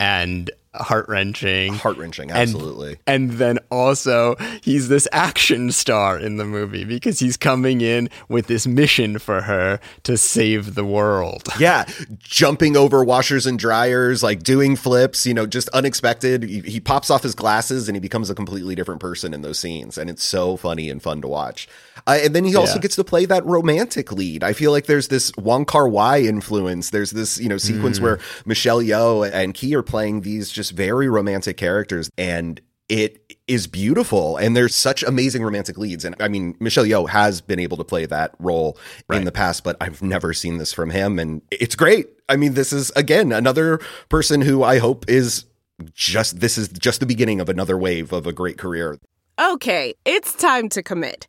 and 0.00 0.50
heart 0.74 1.08
wrenching. 1.08 1.74
Heart 1.74 1.96
wrenching, 1.96 2.30
And- 2.30 2.38
absolutely. 2.40 2.96
And 3.06 3.32
then 3.32 3.58
also, 3.70 4.36
he's 4.62 4.88
this 4.88 5.08
action 5.12 5.72
star 5.72 6.18
in 6.18 6.36
the 6.36 6.44
movie 6.44 6.84
because 6.84 7.18
he's 7.18 7.36
coming 7.36 7.80
in 7.80 8.08
with 8.28 8.46
this 8.46 8.66
mission 8.66 9.18
for 9.18 9.42
her 9.42 9.80
to 10.04 10.16
save 10.16 10.74
the 10.74 10.84
world. 10.84 11.48
Yeah, 11.58 11.86
jumping 12.18 12.76
over 12.76 13.02
washers 13.02 13.44
and 13.46 13.58
dryers, 13.58 14.22
like 14.22 14.42
doing 14.44 14.76
flips, 14.76 15.26
you 15.26 15.34
know, 15.34 15.44
just 15.46 15.68
unexpected. 15.70 16.44
He, 16.44 16.60
he 16.60 16.78
pops 16.80 17.10
off 17.10 17.22
his 17.24 17.34
glasses 17.34 17.88
and 17.88 17.96
he 17.96 18.00
becomes 18.00 18.30
a 18.30 18.34
completely 18.34 18.74
different 18.76 19.00
person 19.00 19.34
in 19.34 19.42
those 19.42 19.58
scenes. 19.58 19.98
And 19.98 20.08
it's 20.08 20.22
so 20.22 20.56
funny 20.56 20.88
and 20.88 21.02
fun 21.02 21.20
to 21.22 21.28
watch. 21.28 21.68
Uh, 22.06 22.18
and 22.22 22.34
then 22.34 22.44
he 22.44 22.54
also 22.56 22.74
Yeah. 22.76 22.80
gets 22.82 22.96
to 22.96 23.04
play 23.04 23.24
that 23.26 23.44
romantic 23.46 24.12
lead. 24.12 24.42
I 24.44 24.52
feel 24.52 24.70
like 24.72 24.86
there's 24.86 25.08
this 25.08 25.32
Wong 25.36 25.64
Kar 25.64 25.88
Wai 25.88 26.20
influence. 26.20 26.90
There's 26.90 27.10
this, 27.10 27.38
you 27.38 27.48
know, 27.48 27.58
sequence 27.58 28.00
where 28.00 28.18
Michelle 28.46 28.80
Yeoh 28.82 29.30
and 29.32 29.54
Ke 29.54 29.74
are 29.74 29.82
playing 29.82 30.22
these 30.22 30.50
just 30.50 30.72
very 30.72 31.08
romantic 31.08 31.56
characters. 31.56 32.10
And 32.18 32.60
it 32.88 33.36
is 33.46 33.66
beautiful 33.66 34.38
and 34.38 34.56
there's 34.56 34.74
such 34.74 35.02
amazing 35.02 35.42
romantic 35.42 35.76
leads 35.76 36.06
and 36.06 36.16
i 36.20 36.28
mean 36.28 36.54
michelle 36.58 36.84
yeoh 36.86 37.06
has 37.06 37.42
been 37.42 37.58
able 37.58 37.76
to 37.76 37.84
play 37.84 38.06
that 38.06 38.34
role 38.38 38.78
in 39.12 39.24
the 39.24 39.32
past 39.32 39.62
but 39.62 39.76
i've 39.82 40.00
never 40.00 40.32
seen 40.32 40.56
this 40.56 40.72
from 40.72 40.88
him 40.88 41.18
and 41.18 41.42
it's 41.50 41.74
great 41.76 42.06
i 42.30 42.36
mean 42.36 42.54
this 42.54 42.72
is 42.72 42.90
again 42.96 43.30
another 43.30 43.78
person 44.08 44.40
who 44.40 44.62
i 44.62 44.78
hope 44.78 45.04
is 45.06 45.44
just 45.92 46.40
this 46.40 46.56
is 46.56 46.68
just 46.68 47.00
the 47.00 47.06
beginning 47.06 47.40
of 47.40 47.50
another 47.50 47.76
wave 47.76 48.10
of 48.10 48.26
a 48.26 48.32
great 48.32 48.56
career 48.56 48.98
Okay, 49.38 49.94
it's 50.04 50.34
time 50.34 50.68
to 50.70 50.82
commit. 50.82 51.28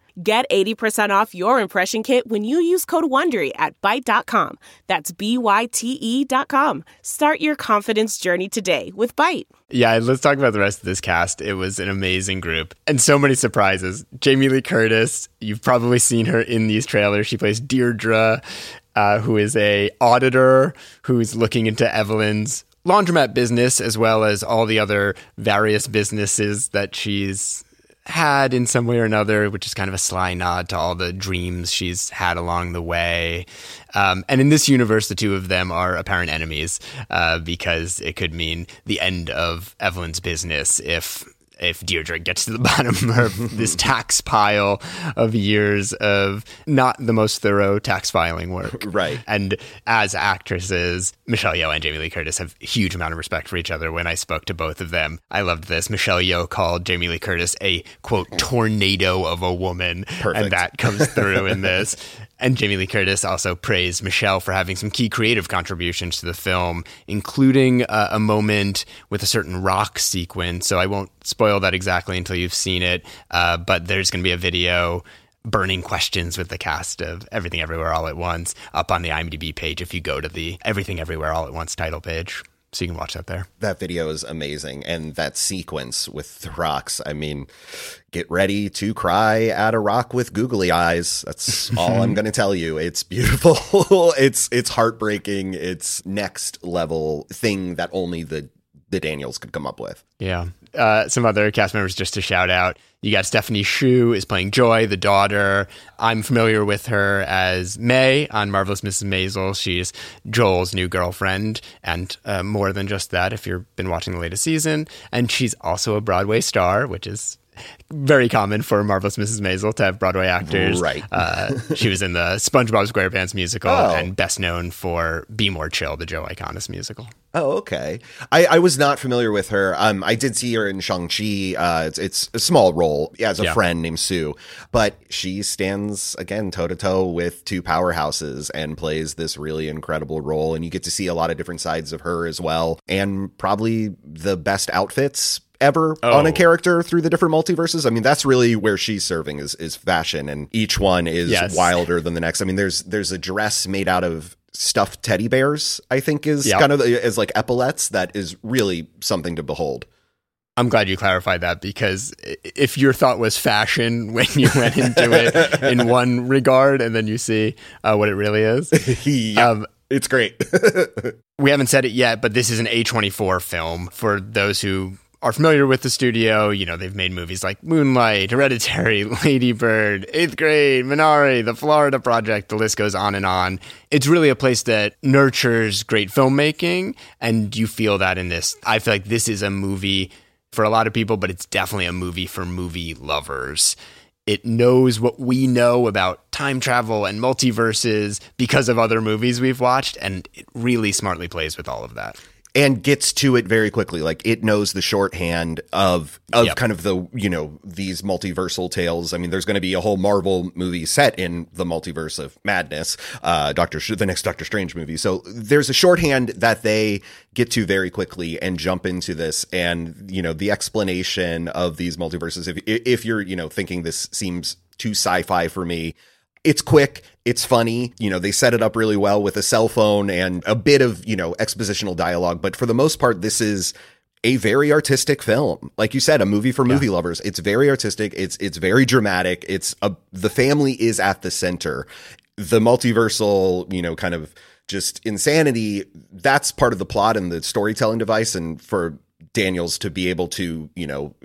Get 0.21 0.45
80% 0.51 1.09
off 1.09 1.33
your 1.33 1.59
impression 1.59 2.03
kit 2.03 2.27
when 2.27 2.43
you 2.43 2.61
use 2.61 2.85
code 2.85 3.05
WONDERY 3.05 3.53
at 3.55 3.79
Byte.com. 3.81 4.59
That's 4.85 5.11
B-Y-T-E 5.11 6.25
dot 6.25 6.47
com. 6.47 6.83
Start 7.01 7.41
your 7.41 7.55
confidence 7.55 8.19
journey 8.19 8.47
today 8.47 8.91
with 8.93 9.15
Byte. 9.15 9.45
Yeah, 9.69 9.97
let's 9.99 10.21
talk 10.21 10.37
about 10.37 10.53
the 10.53 10.59
rest 10.59 10.79
of 10.79 10.85
this 10.85 11.01
cast. 11.01 11.41
It 11.41 11.53
was 11.53 11.79
an 11.79 11.89
amazing 11.89 12.39
group 12.39 12.75
and 12.85 13.01
so 13.01 13.17
many 13.17 13.33
surprises. 13.33 14.05
Jamie 14.19 14.49
Lee 14.49 14.61
Curtis, 14.61 15.27
you've 15.39 15.63
probably 15.63 15.97
seen 15.97 16.27
her 16.27 16.41
in 16.41 16.67
these 16.67 16.85
trailers. 16.85 17.25
She 17.25 17.37
plays 17.37 17.59
Deirdre, 17.59 18.43
uh, 18.95 19.19
who 19.21 19.37
is 19.37 19.55
a 19.55 19.89
auditor 20.01 20.75
who's 21.03 21.35
looking 21.35 21.65
into 21.65 21.95
Evelyn's 21.95 22.63
laundromat 22.85 23.33
business 23.33 23.81
as 23.81 23.97
well 23.97 24.23
as 24.23 24.43
all 24.43 24.67
the 24.67 24.77
other 24.77 25.15
various 25.37 25.87
businesses 25.87 26.67
that 26.69 26.93
she's 26.93 27.63
had 28.05 28.53
in 28.53 28.65
some 28.65 28.87
way 28.87 28.99
or 28.99 29.05
another, 29.05 29.49
which 29.49 29.65
is 29.65 29.73
kind 29.73 29.87
of 29.87 29.93
a 29.93 29.99
sly 29.99 30.33
nod 30.33 30.69
to 30.69 30.77
all 30.77 30.95
the 30.95 31.13
dreams 31.13 31.71
she's 31.71 32.09
had 32.09 32.37
along 32.37 32.73
the 32.73 32.81
way. 32.81 33.45
Um, 33.93 34.25
and 34.27 34.41
in 34.41 34.49
this 34.49 34.67
universe, 34.67 35.07
the 35.07 35.15
two 35.15 35.35
of 35.35 35.47
them 35.47 35.71
are 35.71 35.95
apparent 35.95 36.31
enemies 36.31 36.79
uh, 37.09 37.39
because 37.39 37.99
it 38.01 38.15
could 38.15 38.33
mean 38.33 38.67
the 38.85 38.99
end 38.99 39.29
of 39.29 39.75
Evelyn's 39.79 40.19
business 40.19 40.79
if. 40.79 41.25
If 41.61 41.85
Deirdre 41.85 42.19
gets 42.19 42.45
to 42.45 42.51
the 42.51 42.59
bottom 42.59 43.09
of 43.11 43.55
this 43.57 43.75
tax 43.75 44.19
pile 44.21 44.81
of 45.15 45.35
years 45.35 45.93
of 45.93 46.43
not 46.65 46.95
the 46.99 47.13
most 47.13 47.41
thorough 47.41 47.79
tax 47.79 48.09
filing 48.09 48.51
work, 48.51 48.83
Right. 48.87 49.19
and 49.27 49.55
as 49.87 50.15
actresses, 50.15 51.13
Michelle 51.27 51.53
Yeoh 51.53 51.73
and 51.73 51.83
Jamie 51.83 51.99
Lee 51.99 52.09
Curtis 52.09 52.37
have 52.39 52.55
a 52.61 52.65
huge 52.65 52.95
amount 52.95 53.13
of 53.13 53.17
respect 53.17 53.47
for 53.47 53.57
each 53.57 53.71
other. 53.71 53.91
When 53.91 54.07
I 54.07 54.15
spoke 54.15 54.45
to 54.45 54.53
both 54.53 54.81
of 54.81 54.89
them, 54.91 55.19
I 55.29 55.41
loved 55.41 55.65
this. 55.65 55.89
Michelle 55.89 56.19
Yeoh 56.19 56.49
called 56.49 56.85
Jamie 56.85 57.07
Lee 57.07 57.19
Curtis 57.19 57.55
a 57.61 57.83
quote 58.01 58.27
tornado 58.37 59.23
of 59.25 59.41
a 59.43 59.53
woman, 59.53 60.05
Perfect. 60.19 60.43
and 60.43 60.51
that 60.51 60.77
comes 60.77 61.07
through 61.07 61.45
in 61.45 61.61
this. 61.61 61.95
And 62.43 62.57
Jamie 62.57 62.75
Lee 62.75 62.87
Curtis 62.87 63.23
also 63.23 63.53
praised 63.53 64.01
Michelle 64.01 64.39
for 64.39 64.51
having 64.51 64.75
some 64.75 64.89
key 64.89 65.09
creative 65.09 65.47
contributions 65.47 66.19
to 66.21 66.25
the 66.25 66.33
film, 66.33 66.83
including 67.05 67.83
uh, 67.83 68.07
a 68.09 68.17
moment 68.19 68.83
with 69.11 69.21
a 69.21 69.27
certain 69.27 69.61
rock 69.61 69.99
sequence. 69.99 70.65
So 70.65 70.79
I 70.79 70.87
won't 70.87 71.11
spoil 71.23 71.50
that 71.59 71.73
exactly 71.73 72.17
until 72.17 72.35
you've 72.35 72.53
seen 72.53 72.81
it. 72.81 73.05
Uh, 73.29 73.57
but 73.57 73.87
there's 73.87 74.09
going 74.09 74.23
to 74.23 74.27
be 74.27 74.33
a 74.33 74.37
video 74.37 75.03
burning 75.43 75.81
questions 75.81 76.37
with 76.37 76.49
the 76.49 76.57
cast 76.57 77.01
of 77.01 77.27
Everything 77.31 77.61
Everywhere 77.61 77.93
All 77.93 78.07
at 78.07 78.17
Once 78.17 78.53
up 78.73 78.91
on 78.91 79.01
the 79.01 79.09
IMDb 79.09 79.53
page 79.55 79.81
if 79.81 79.93
you 79.93 80.01
go 80.01 80.21
to 80.21 80.29
the 80.29 80.57
Everything 80.63 80.99
Everywhere 80.99 81.33
All 81.33 81.45
at 81.45 81.53
Once 81.53 81.75
title 81.75 82.01
page. 82.01 82.43
So 82.73 82.85
you 82.85 82.91
can 82.91 82.97
watch 82.97 83.15
that 83.15 83.27
there. 83.27 83.47
that 83.59 83.79
video 83.79 84.07
is 84.09 84.23
amazing 84.23 84.85
and 84.85 85.15
that 85.15 85.35
sequence 85.35 86.07
with 86.07 86.39
the 86.39 86.51
rocks 86.51 87.01
i 87.05 87.11
mean 87.11 87.47
get 88.11 88.31
ready 88.31 88.69
to 88.69 88.93
cry 88.93 89.47
at 89.47 89.73
a 89.73 89.79
rock 89.79 90.13
with 90.13 90.31
googly 90.31 90.71
eyes 90.71 91.21
that's 91.27 91.75
all 91.75 92.01
i'm 92.01 92.13
going 92.17 92.23
to 92.23 92.31
tell 92.31 92.55
you 92.55 92.77
it's 92.77 93.03
beautiful 93.03 93.57
it's 94.17 94.47
it's 94.53 94.69
heartbreaking 94.69 95.53
it's 95.53 96.05
next 96.05 96.63
level 96.63 97.27
thing 97.29 97.75
that 97.75 97.89
only 97.91 98.23
the 98.23 98.49
the 98.91 98.99
daniels 98.99 99.37
could 99.37 99.51
come 99.51 99.65
up 99.65 99.79
with 99.79 100.03
Yeah. 100.19 100.47
Uh, 100.73 101.09
some 101.09 101.25
other 101.25 101.51
cast 101.51 101.73
members 101.73 101.95
just 101.95 102.13
to 102.13 102.21
shout 102.21 102.49
out. 102.49 102.77
You 103.01 103.11
got 103.11 103.25
Stephanie 103.25 103.63
Hsu 103.63 104.13
is 104.13 104.23
playing 104.23 104.51
Joy, 104.51 104.87
the 104.87 104.95
daughter. 104.95 105.67
I'm 105.99 106.21
familiar 106.21 106.63
with 106.63 106.85
her 106.85 107.25
as 107.27 107.77
May 107.77 108.27
on 108.29 108.51
Marvelous 108.51 108.79
Mrs. 108.81 109.03
Maisel. 109.03 109.59
She's 109.59 109.91
Joel's 110.29 110.73
new 110.73 110.87
girlfriend, 110.87 111.59
and 111.83 112.15
uh, 112.23 112.43
more 112.43 112.71
than 112.71 112.87
just 112.87 113.11
that, 113.11 113.33
if 113.33 113.45
you've 113.47 113.75
been 113.75 113.89
watching 113.89 114.13
the 114.13 114.19
latest 114.19 114.43
season. 114.43 114.87
And 115.11 115.29
she's 115.31 115.55
also 115.61 115.95
a 115.95 116.01
Broadway 116.01 116.39
star, 116.39 116.85
which 116.87 117.05
is 117.07 117.37
very 117.91 118.29
common 118.29 118.61
for 118.61 118.83
Marvelous 118.83 119.17
Mrs. 119.17 119.41
Maisel 119.41 119.73
to 119.75 119.83
have 119.83 119.99
Broadway 119.99 120.27
actors. 120.27 120.81
Right. 120.81 121.03
Uh, 121.11 121.57
she 121.75 121.89
was 121.89 122.01
in 122.01 122.13
the 122.13 122.35
SpongeBob 122.37 122.87
SquarePants 122.91 123.33
musical 123.33 123.71
Oh. 123.71 123.95
and 123.95 124.15
best 124.15 124.39
known 124.39 124.71
for 124.71 125.25
Be 125.35 125.49
More 125.49 125.69
Chill, 125.69 125.97
the 125.97 126.05
Joe 126.05 126.25
Iconis 126.29 126.69
musical. 126.69 127.07
Oh, 127.33 127.51
okay. 127.59 127.99
I, 128.31 128.45
I 128.45 128.59
was 128.59 128.77
not 128.77 128.99
familiar 128.99 129.31
with 129.31 129.49
her. 129.49 129.73
Um, 129.77 130.03
I 130.03 130.15
did 130.15 130.35
see 130.35 130.53
her 130.55 130.67
in 130.67 130.81
Shang 130.81 131.07
Chi. 131.07 131.55
Uh, 131.57 131.85
it's, 131.87 131.97
it's 131.97 132.29
a 132.33 132.39
small 132.39 132.73
role 132.73 133.13
as 133.21 133.39
a 133.39 133.43
Yeah. 133.43 133.53
friend 133.53 133.81
named 133.81 133.99
Sue, 133.99 134.35
but 134.73 134.95
she 135.09 135.41
stands 135.41 136.13
again 136.19 136.51
toe 136.51 136.67
to 136.67 136.75
toe 136.75 137.05
with 137.05 137.45
two 137.45 137.61
powerhouses 137.63 138.51
and 138.53 138.77
plays 138.77 139.13
this 139.13 139.37
really 139.37 139.69
incredible 139.69 140.19
role. 140.19 140.55
And 140.55 140.65
you 140.65 140.71
get 140.71 140.83
to 140.83 140.91
see 140.91 141.07
a 141.07 141.13
lot 141.13 141.31
of 141.31 141.37
different 141.37 141.61
sides 141.61 141.93
of 141.93 142.01
her 142.01 142.25
as 142.27 142.41
well, 142.41 142.79
and 142.89 143.35
probably 143.37 143.95
the 144.03 144.35
best 144.35 144.69
outfits 144.73 145.39
ever 145.61 145.95
on 146.03 146.25
a 146.25 146.29
Oh. 146.29 146.33
character 146.33 146.83
through 146.83 147.01
the 147.01 147.09
different 147.09 147.33
multiverses. 147.33 147.85
I 147.85 147.89
mean, 147.91 148.03
that's 148.03 148.25
really 148.25 148.55
where 148.55 148.77
she's 148.77 149.03
serving 149.03 149.39
is 149.39 149.55
is 149.55 149.75
fashion, 149.75 150.27
and 150.27 150.47
each 150.51 150.79
one 150.79 151.07
is 151.07 151.29
Yes. 151.29 151.55
wilder 151.55 152.01
than 152.01 152.13
the 152.15 152.19
next. 152.19 152.41
I 152.41 152.45
mean, 152.45 152.55
there's 152.57 152.81
there's 152.83 153.11
a 153.11 153.17
dress 153.17 153.67
made 153.67 153.87
out 153.87 154.03
of 154.03 154.35
stuffed 154.51 155.01
teddy 155.03 155.27
bears. 155.29 155.79
I 155.89 155.99
think 156.01 156.27
is 156.27 156.45
Yep. 156.47 156.59
kind 156.59 156.71
of 156.73 156.81
as 156.81 157.17
like 157.17 157.31
epaulets. 157.35 157.89
That 157.89 158.11
is 158.15 158.35
really 158.43 158.87
something 158.99 159.35
to 159.37 159.43
behold. 159.43 159.85
I'm 160.57 160.67
glad 160.67 160.89
you 160.89 160.97
clarified 160.97 161.39
that 161.41 161.61
because 161.61 162.13
if 162.43 162.77
your 162.77 162.91
thought 162.91 163.19
was 163.19 163.37
fashion 163.37 164.11
when 164.13 164.25
you 164.35 164.49
went 164.53 164.75
into 164.77 165.09
it 165.13 165.63
in 165.63 165.87
one 166.01 166.27
regard 166.27 166.81
and 166.81 166.93
then 166.93 167.07
you 167.07 167.17
see 167.17 167.55
uh, 167.85 167.95
what 167.95 168.09
it 168.09 168.15
really 168.15 168.41
is, 168.41 169.05
yeah, 169.07 169.49
um, 169.49 169.65
it's 169.89 170.09
great. 170.09 170.35
we 171.39 171.49
haven't 171.51 171.67
said 171.67 171.85
it 171.85 171.93
yet, 171.93 172.21
but 172.21 172.33
this 172.33 172.49
is 172.49 172.59
an 172.59 172.67
A24 172.67 173.41
film. 173.41 173.87
For 173.93 174.19
those 174.19 174.59
who 174.61 174.97
are 175.21 175.31
familiar 175.31 175.67
with 175.67 175.83
the 175.83 175.89
studio, 175.89 176.49
you 176.49 176.65
know, 176.65 176.77
they've 176.77 176.95
made 176.95 177.11
movies 177.11 177.43
like 177.43 177.61
Moonlight, 177.61 178.31
Hereditary, 178.31 179.03
Lady 179.23 179.51
Bird, 179.51 180.09
Eighth 180.13 180.35
Grade, 180.35 180.85
Minari, 180.85 181.45
The 181.45 181.53
Florida 181.53 181.99
Project, 181.99 182.49
the 182.49 182.55
list 182.55 182.75
goes 182.75 182.95
on 182.95 183.13
and 183.13 183.25
on. 183.25 183.59
It's 183.91 184.07
really 184.07 184.29
a 184.29 184.35
place 184.35 184.63
that 184.63 184.95
nurtures 185.03 185.83
great 185.83 186.09
filmmaking, 186.09 186.95
and 187.19 187.55
you 187.55 187.67
feel 187.67 187.99
that 187.99 188.17
in 188.17 188.29
this. 188.29 188.55
I 188.65 188.79
feel 188.79 188.95
like 188.95 189.05
this 189.05 189.27
is 189.27 189.43
a 189.43 189.51
movie 189.51 190.11
for 190.51 190.63
a 190.63 190.69
lot 190.69 190.87
of 190.87 190.93
people, 190.93 191.17
but 191.17 191.29
it's 191.29 191.45
definitely 191.45 191.85
a 191.85 191.93
movie 191.93 192.25
for 192.25 192.43
movie 192.43 192.95
lovers. 192.95 193.75
It 194.25 194.43
knows 194.43 194.99
what 194.99 195.19
we 195.19 195.45
know 195.45 195.87
about 195.87 196.31
time 196.31 196.59
travel 196.59 197.05
and 197.05 197.19
multiverses 197.19 198.19
because 198.37 198.69
of 198.69 198.79
other 198.79 199.01
movies 199.01 199.39
we've 199.39 199.59
watched, 199.59 199.97
and 200.01 200.27
it 200.33 200.47
really 200.55 200.91
smartly 200.91 201.27
plays 201.27 201.57
with 201.57 201.67
all 201.67 201.83
of 201.83 201.93
that. 201.93 202.19
And 202.53 202.83
gets 202.83 203.13
to 203.13 203.35
it 203.37 203.47
very 203.47 203.71
quickly. 203.71 204.01
Like 204.01 204.21
it 204.25 204.43
knows 204.43 204.73
the 204.73 204.81
shorthand 204.81 205.61
of 205.71 206.19
of 206.33 206.45
Yep. 206.47 206.55
kind 206.57 206.71
of 206.71 206.83
the 206.83 207.07
you 207.13 207.29
know 207.29 207.59
these 207.63 208.01
multiversal 208.01 208.69
tales. 208.69 209.13
I 209.13 209.17
mean, 209.17 209.29
there's 209.29 209.45
going 209.45 209.55
to 209.55 209.61
be 209.61 209.73
a 209.73 209.81
whole 209.81 209.97
Marvel 209.97 210.51
movie 210.55 210.85
set 210.85 211.17
in 211.17 211.47
the 211.53 211.63
multiverse 211.63 212.19
of 212.19 212.37
madness, 212.43 212.97
uh, 213.23 213.53
Doctor 213.53 213.79
the 213.95 214.05
next 214.05 214.23
Doctor 214.23 214.43
Strange 214.45 214.75
movie. 214.75 214.97
So 214.97 215.19
there's 215.25 215.69
a 215.69 215.73
shorthand 215.73 216.29
that 216.29 216.61
they 216.61 217.01
get 217.33 217.49
to 217.51 217.65
very 217.65 217.89
quickly 217.89 218.41
and 218.41 218.59
jump 218.59 218.85
into 218.85 219.15
this, 219.15 219.45
and 219.53 220.09
you 220.11 220.21
know 220.21 220.33
the 220.33 220.51
explanation 220.51 221.47
of 221.49 221.77
these 221.77 221.95
multiverses. 221.97 222.47
If 222.47 222.61
if 222.65 223.05
you're 223.05 223.21
you 223.21 223.35
know 223.35 223.47
thinking 223.49 223.83
this 223.83 224.09
seems 224.11 224.57
too 224.77 224.91
sci-fi 224.91 225.47
for 225.47 225.63
me, 225.63 225.95
it's 226.43 226.61
quick 226.61 227.03
it's 227.25 227.45
funny 227.45 227.93
you 227.99 228.09
know 228.09 228.19
they 228.19 228.31
set 228.31 228.53
it 228.53 228.61
up 228.61 228.75
really 228.75 228.97
well 228.97 229.21
with 229.21 229.37
a 229.37 229.43
cell 229.43 229.67
phone 229.67 230.09
and 230.09 230.43
a 230.45 230.55
bit 230.55 230.81
of 230.81 231.05
you 231.07 231.15
know 231.15 231.33
expositional 231.33 231.95
dialogue 231.95 232.41
but 232.41 232.55
for 232.55 232.65
the 232.65 232.73
most 232.73 232.97
part 232.97 233.21
this 233.21 233.41
is 233.41 233.73
a 234.23 234.35
very 234.37 234.71
artistic 234.71 235.21
film. 235.21 235.71
Like 235.77 235.93
you 235.93 235.99
said 235.99 236.21
a 236.21 236.25
movie 236.25 236.51
for 236.51 236.63
movie 236.63 236.89
lovers. 236.89 237.21
It's 237.21 237.39
very 237.39 237.69
artistic 237.69 238.13
it's 238.15 238.37
it's 238.37 238.57
very 238.57 238.85
dramatic 238.85 239.45
it's 239.49 239.75
a 239.81 239.95
the 240.11 240.29
family 240.29 240.73
is 240.73 240.99
at 240.99 241.21
the 241.21 241.31
center. 241.31 241.87
The 242.37 242.59
multiversal 242.59 243.71
you 243.73 243.81
know 243.81 243.95
kind 243.95 244.13
of 244.13 244.33
just 244.67 245.03
insanity 245.05 245.85
that's 246.13 246.51
part 246.51 246.71
of 246.71 246.79
the 246.79 246.85
plot 246.85 247.17
and 247.17 247.31
the 247.31 247.41
storytelling 247.41 247.97
device 247.97 248.35
and 248.35 248.61
for 248.61 248.97
Daniels 249.33 249.77
to 249.79 249.89
be 249.89 250.09
able 250.09 250.27
to, 250.29 250.69
you 250.75 250.87
know, 250.87 251.15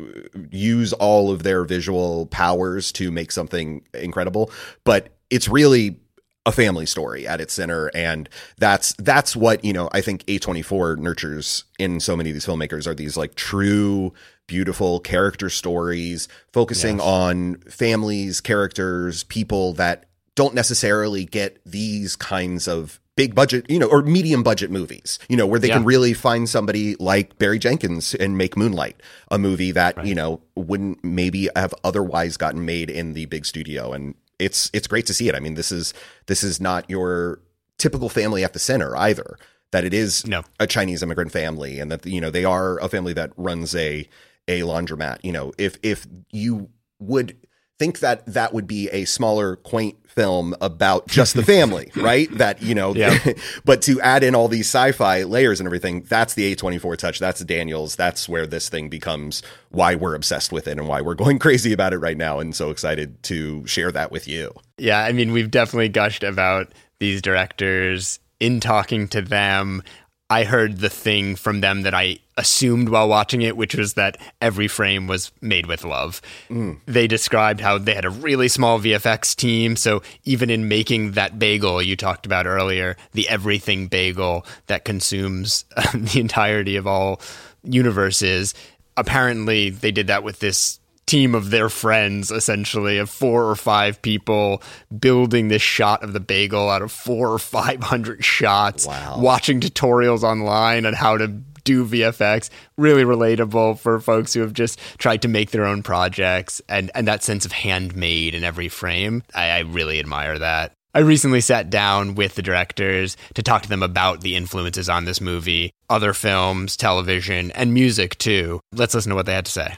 use 0.51 0.93
all 0.95 1.31
of 1.31 1.43
their 1.43 1.65
visual 1.65 2.27
powers 2.27 2.93
to 2.93 3.11
make 3.11 3.33
something 3.33 3.83
incredible. 3.95 4.51
But 4.85 5.09
it's 5.31 5.49
really 5.49 6.01
a 6.45 6.53
family 6.53 6.87
story 6.87 7.27
at 7.27 7.41
its 7.41 7.55
center. 7.55 7.91
And 7.93 8.29
that's, 8.57 8.95
that's 8.99 9.35
what, 9.35 9.65
you 9.65 9.73
know, 9.73 9.89
I 9.93 10.01
think 10.01 10.25
A24 10.27 10.97
nurtures 10.99 11.65
in 11.79 11.99
so 11.99 12.17
many 12.17 12.31
of 12.31 12.35
these 12.35 12.47
filmmakers 12.47 12.87
are 12.87 12.95
these 12.95 13.17
like 13.17 13.35
true, 13.35 14.13
beautiful 14.47 15.01
character 15.01 15.51
stories 15.51 16.29
focusing 16.53 17.01
on 17.01 17.57
families, 17.69 18.41
characters, 18.41 19.25
people 19.25 19.73
that 19.73 20.07
don't 20.37 20.55
necessarily 20.55 21.25
get 21.25 21.59
these 21.67 22.15
kinds 22.15 22.69
of 22.69 23.01
big 23.17 23.35
budget, 23.35 23.65
you 23.69 23.79
know, 23.79 23.87
or 23.87 24.03
medium 24.03 24.43
budget 24.43 24.71
movies, 24.71 25.19
you 25.29 25.37
know, 25.37 25.47
where 25.47 25.59
they 25.59 25.69
Yeah. 25.69 25.77
can 25.79 25.85
really 25.85 26.13
find 26.13 26.49
somebody 26.49 26.95
like 26.97 27.39
Barry 27.39 27.59
Jenkins 27.59 28.15
and 28.15 28.37
make 28.37 28.57
Moonlight, 28.57 29.01
a 29.31 29.39
movie 29.39 29.73
that, 29.73 30.07
you 30.07 30.15
know, 30.15 30.41
wouldn't 30.55 31.03
maybe 31.03 31.49
have 31.57 31.75
otherwise 31.83 32.37
gotten 32.37 32.65
made 32.65 32.91
in 32.91 33.15
the 33.15 33.25
big 33.27 33.47
studio. 33.47 33.93
And 33.93 34.15
it's 34.39 34.71
it's 34.75 34.87
great 34.87 35.07
to 35.07 35.15
see 35.15 35.29
it. 35.29 35.35
I 35.35 35.41
mean, 35.41 35.55
this 35.55 35.73
is 35.73 35.95
this 36.27 36.45
is 36.45 36.61
not 36.61 36.89
your 36.91 37.41
typical 37.79 38.09
family 38.11 38.45
at 38.45 38.53
the 38.53 38.59
center 38.59 38.95
either. 38.97 39.39
That 39.73 39.85
it 39.85 39.93
is 39.95 40.27
No. 40.27 40.43
a 40.61 40.67
Chinese 40.67 41.03
immigrant 41.03 41.33
family 41.33 41.81
and 41.81 41.91
that 41.91 42.07
you 42.07 42.21
know 42.21 42.31
they 42.31 42.45
are 42.45 42.79
a 42.81 42.89
family 42.89 43.15
that 43.15 43.33
runs 43.37 43.75
a 43.75 44.07
a 44.47 44.61
laundromat. 44.61 45.19
You 45.23 45.33
know, 45.33 45.53
if 45.59 45.79
if 45.83 46.07
you 46.31 46.69
would 46.99 47.37
think 47.79 48.01
that 48.01 48.25
that 48.27 48.55
would 48.55 48.67
be 48.67 48.89
a 48.91 49.05
smaller 49.05 49.57
quaint 49.57 49.97
film 50.09 50.55
about 50.63 51.07
just 51.09 51.35
the 51.35 51.43
family 51.43 51.91
right 51.97 52.31
that 52.39 52.63
you 52.63 52.75
know 52.75 52.95
Yeah. 52.95 53.19
but 53.67 53.83
to 53.83 54.01
add 54.01 54.25
in 54.25 54.35
all 54.35 54.49
these 54.49 54.67
sci-fi 54.67 55.25
layers 55.25 55.61
and 55.61 55.67
everything 55.67 56.03
that's 56.09 56.33
the 56.33 56.57
a24 56.57 56.97
touch 56.97 57.19
that's 57.19 57.45
daniels 57.45 57.97
that's 57.97 58.27
where 58.27 58.47
this 58.47 58.71
thing 58.71 58.89
becomes 58.89 59.43
why 59.69 59.95
we're 59.95 60.15
obsessed 60.15 60.53
with 60.53 60.67
it 60.69 60.79
and 60.79 60.89
why 60.89 61.03
we're 61.03 61.15
going 61.23 61.39
crazy 61.39 61.73
about 61.75 61.93
it 61.93 61.99
right 61.99 62.17
now 62.17 62.39
and 62.39 62.57
so 62.57 62.71
excited 62.71 63.23
to 63.25 63.67
share 63.67 63.93
that 63.93 64.11
with 64.11 64.27
you 64.27 64.55
Yeah, 64.79 65.01
I 65.01 65.13
mean, 65.13 65.33
we've 65.33 65.51
definitely 65.51 65.91
gushed 65.91 66.23
about 66.25 66.73
these 66.99 67.21
directors 67.21 68.19
in 68.41 68.59
talking 68.61 69.09
to 69.09 69.21
them. 69.23 69.83
I 70.29 70.45
heard 70.45 70.79
the 70.79 70.91
thing 70.91 71.37
from 71.37 71.61
them 71.61 71.83
that 71.83 71.95
I 71.95 72.19
assumed 72.37 72.89
while 72.89 73.09
watching 73.09 73.43
it, 73.43 73.57
which 73.57 73.77
was 73.77 73.95
that 73.95 74.19
every 74.41 74.67
frame 74.67 75.07
was 75.07 75.31
made 75.41 75.67
with 75.67 75.85
love. 75.85 76.21
Mm. 76.51 76.81
They 76.87 77.07
described 77.07 77.61
how 77.61 77.79
they 77.79 77.95
had 77.95 78.05
a 78.05 78.11
really 78.11 78.49
small 78.49 78.81
VFX 78.81 79.37
team. 79.37 79.77
So 79.77 80.03
even 80.25 80.51
in 80.51 80.69
making 80.69 81.13
that 81.13 81.39
bagel 81.39 81.81
you 81.81 81.97
talked 81.97 82.27
about 82.27 82.47
earlier, 82.47 82.97
the 83.13 83.29
everything 83.29 83.87
bagel 83.87 84.45
that 84.67 84.85
consumes 84.85 85.65
the 85.95 86.19
entirety 86.19 86.77
of 86.77 86.87
all 86.87 87.21
universes, 87.63 88.53
apparently 88.97 89.71
they 89.71 89.93
did 89.93 90.09
that 90.09 90.25
with 90.25 90.41
this 90.41 90.81
team 91.07 91.35
of 91.35 91.51
their 91.51 91.69
friends 91.69 92.31
essentially 92.31 92.99
of 92.99 93.09
four 93.09 93.45
or 93.49 93.55
five 93.57 94.01
people 94.03 94.61
building 94.99 95.49
this 95.49 95.63
shot 95.63 96.03
of 96.03 96.13
the 96.13 96.21
bagel 96.21 96.69
out 96.69 96.83
of 96.83 96.91
four 96.91 97.33
or 97.33 97.39
five 97.39 97.83
hundred 97.83 98.25
shots 98.25 98.87
Wow. 98.87 99.19
watching 99.21 99.61
tutorials 99.61 100.23
online 100.23 100.85
on 100.87 100.95
how 100.95 101.17
to 101.17 101.29
do 101.65 101.85
VFX 101.85 102.49
really 102.77 103.03
relatable 103.05 103.79
for 103.79 103.99
folks 104.01 104.33
who 104.35 104.41
have 104.41 104.53
just 104.53 104.79
tried 104.99 105.23
to 105.23 105.29
make 105.29 105.51
their 105.51 105.65
own 105.65 105.83
projects 105.83 106.61
and 106.69 106.91
and 106.95 107.07
that 107.09 107.23
sense 107.25 107.45
of 107.45 107.53
handmade 107.53 108.35
in 108.35 108.45
every 108.45 108.69
frame 108.69 109.23
I, 109.35 109.51
I 109.51 109.59
really 109.61 109.99
admire 109.99 110.39
that 110.39 110.73
I 110.95 111.01
recently 111.01 111.41
sat 111.43 111.69
down 111.69 112.15
with 112.15 112.37
the 112.37 112.43
directors 112.43 113.17
to 113.35 113.43
talk 113.43 113.63
to 113.63 113.69
them 113.69 113.83
about 113.83 114.23
the 114.23 114.35
influences 114.35 114.89
on 114.89 115.05
this 115.05 115.21
movie, 115.21 115.71
other 115.91 116.15
films, 116.15 116.75
television, 116.75 117.51
and 117.51 117.75
music 117.75 118.17
too. 118.17 118.61
Let's 118.73 118.95
listen 118.95 119.11
to 119.11 119.15
what 119.15 119.27
they 119.27 119.35
had 119.35 119.45
to 119.45 119.53
say. 119.53 119.77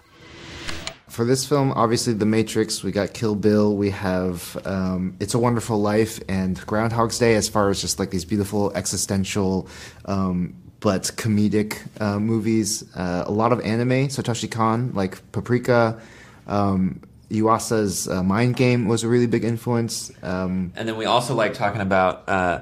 For 1.08 1.24
this 1.24 1.46
film, 1.46 1.72
obviously, 1.72 2.12
The 2.12 2.26
Matrix, 2.26 2.84
we 2.84 2.92
got 2.92 3.14
Kill 3.14 3.34
Bill, 3.34 3.74
we 3.74 3.90
have 3.90 4.56
um, 4.64 5.16
It's 5.20 5.34
a 5.34 5.38
Wonderful 5.38 5.80
Life, 5.80 6.20
and 6.28 6.64
Groundhog's 6.66 7.18
Day, 7.18 7.34
as 7.34 7.48
far 7.48 7.70
as 7.70 7.80
just 7.80 7.98
like 7.98 8.10
these 8.10 8.24
beautiful 8.24 8.72
existential 8.74 9.68
um, 10.04 10.54
but 10.80 11.04
comedic 11.16 11.78
uh, 12.00 12.18
movies. 12.20 12.84
Uh, 12.94 13.24
a 13.26 13.32
lot 13.32 13.52
of 13.52 13.60
anime, 13.62 14.08
Satoshi 14.08 14.50
Kon, 14.50 14.92
like 14.94 15.20
Paprika. 15.32 16.00
Um, 16.46 17.00
Yuasa's 17.30 18.08
uh, 18.08 18.22
Mind 18.22 18.56
Game 18.56 18.86
was 18.86 19.02
a 19.02 19.08
really 19.08 19.26
big 19.26 19.44
influence. 19.44 20.10
Um, 20.22 20.72
And 20.76 20.88
then 20.88 20.96
we 20.96 21.04
also 21.04 21.34
like 21.34 21.54
talking 21.54 21.80
about 21.80 22.28
uh, 22.28 22.60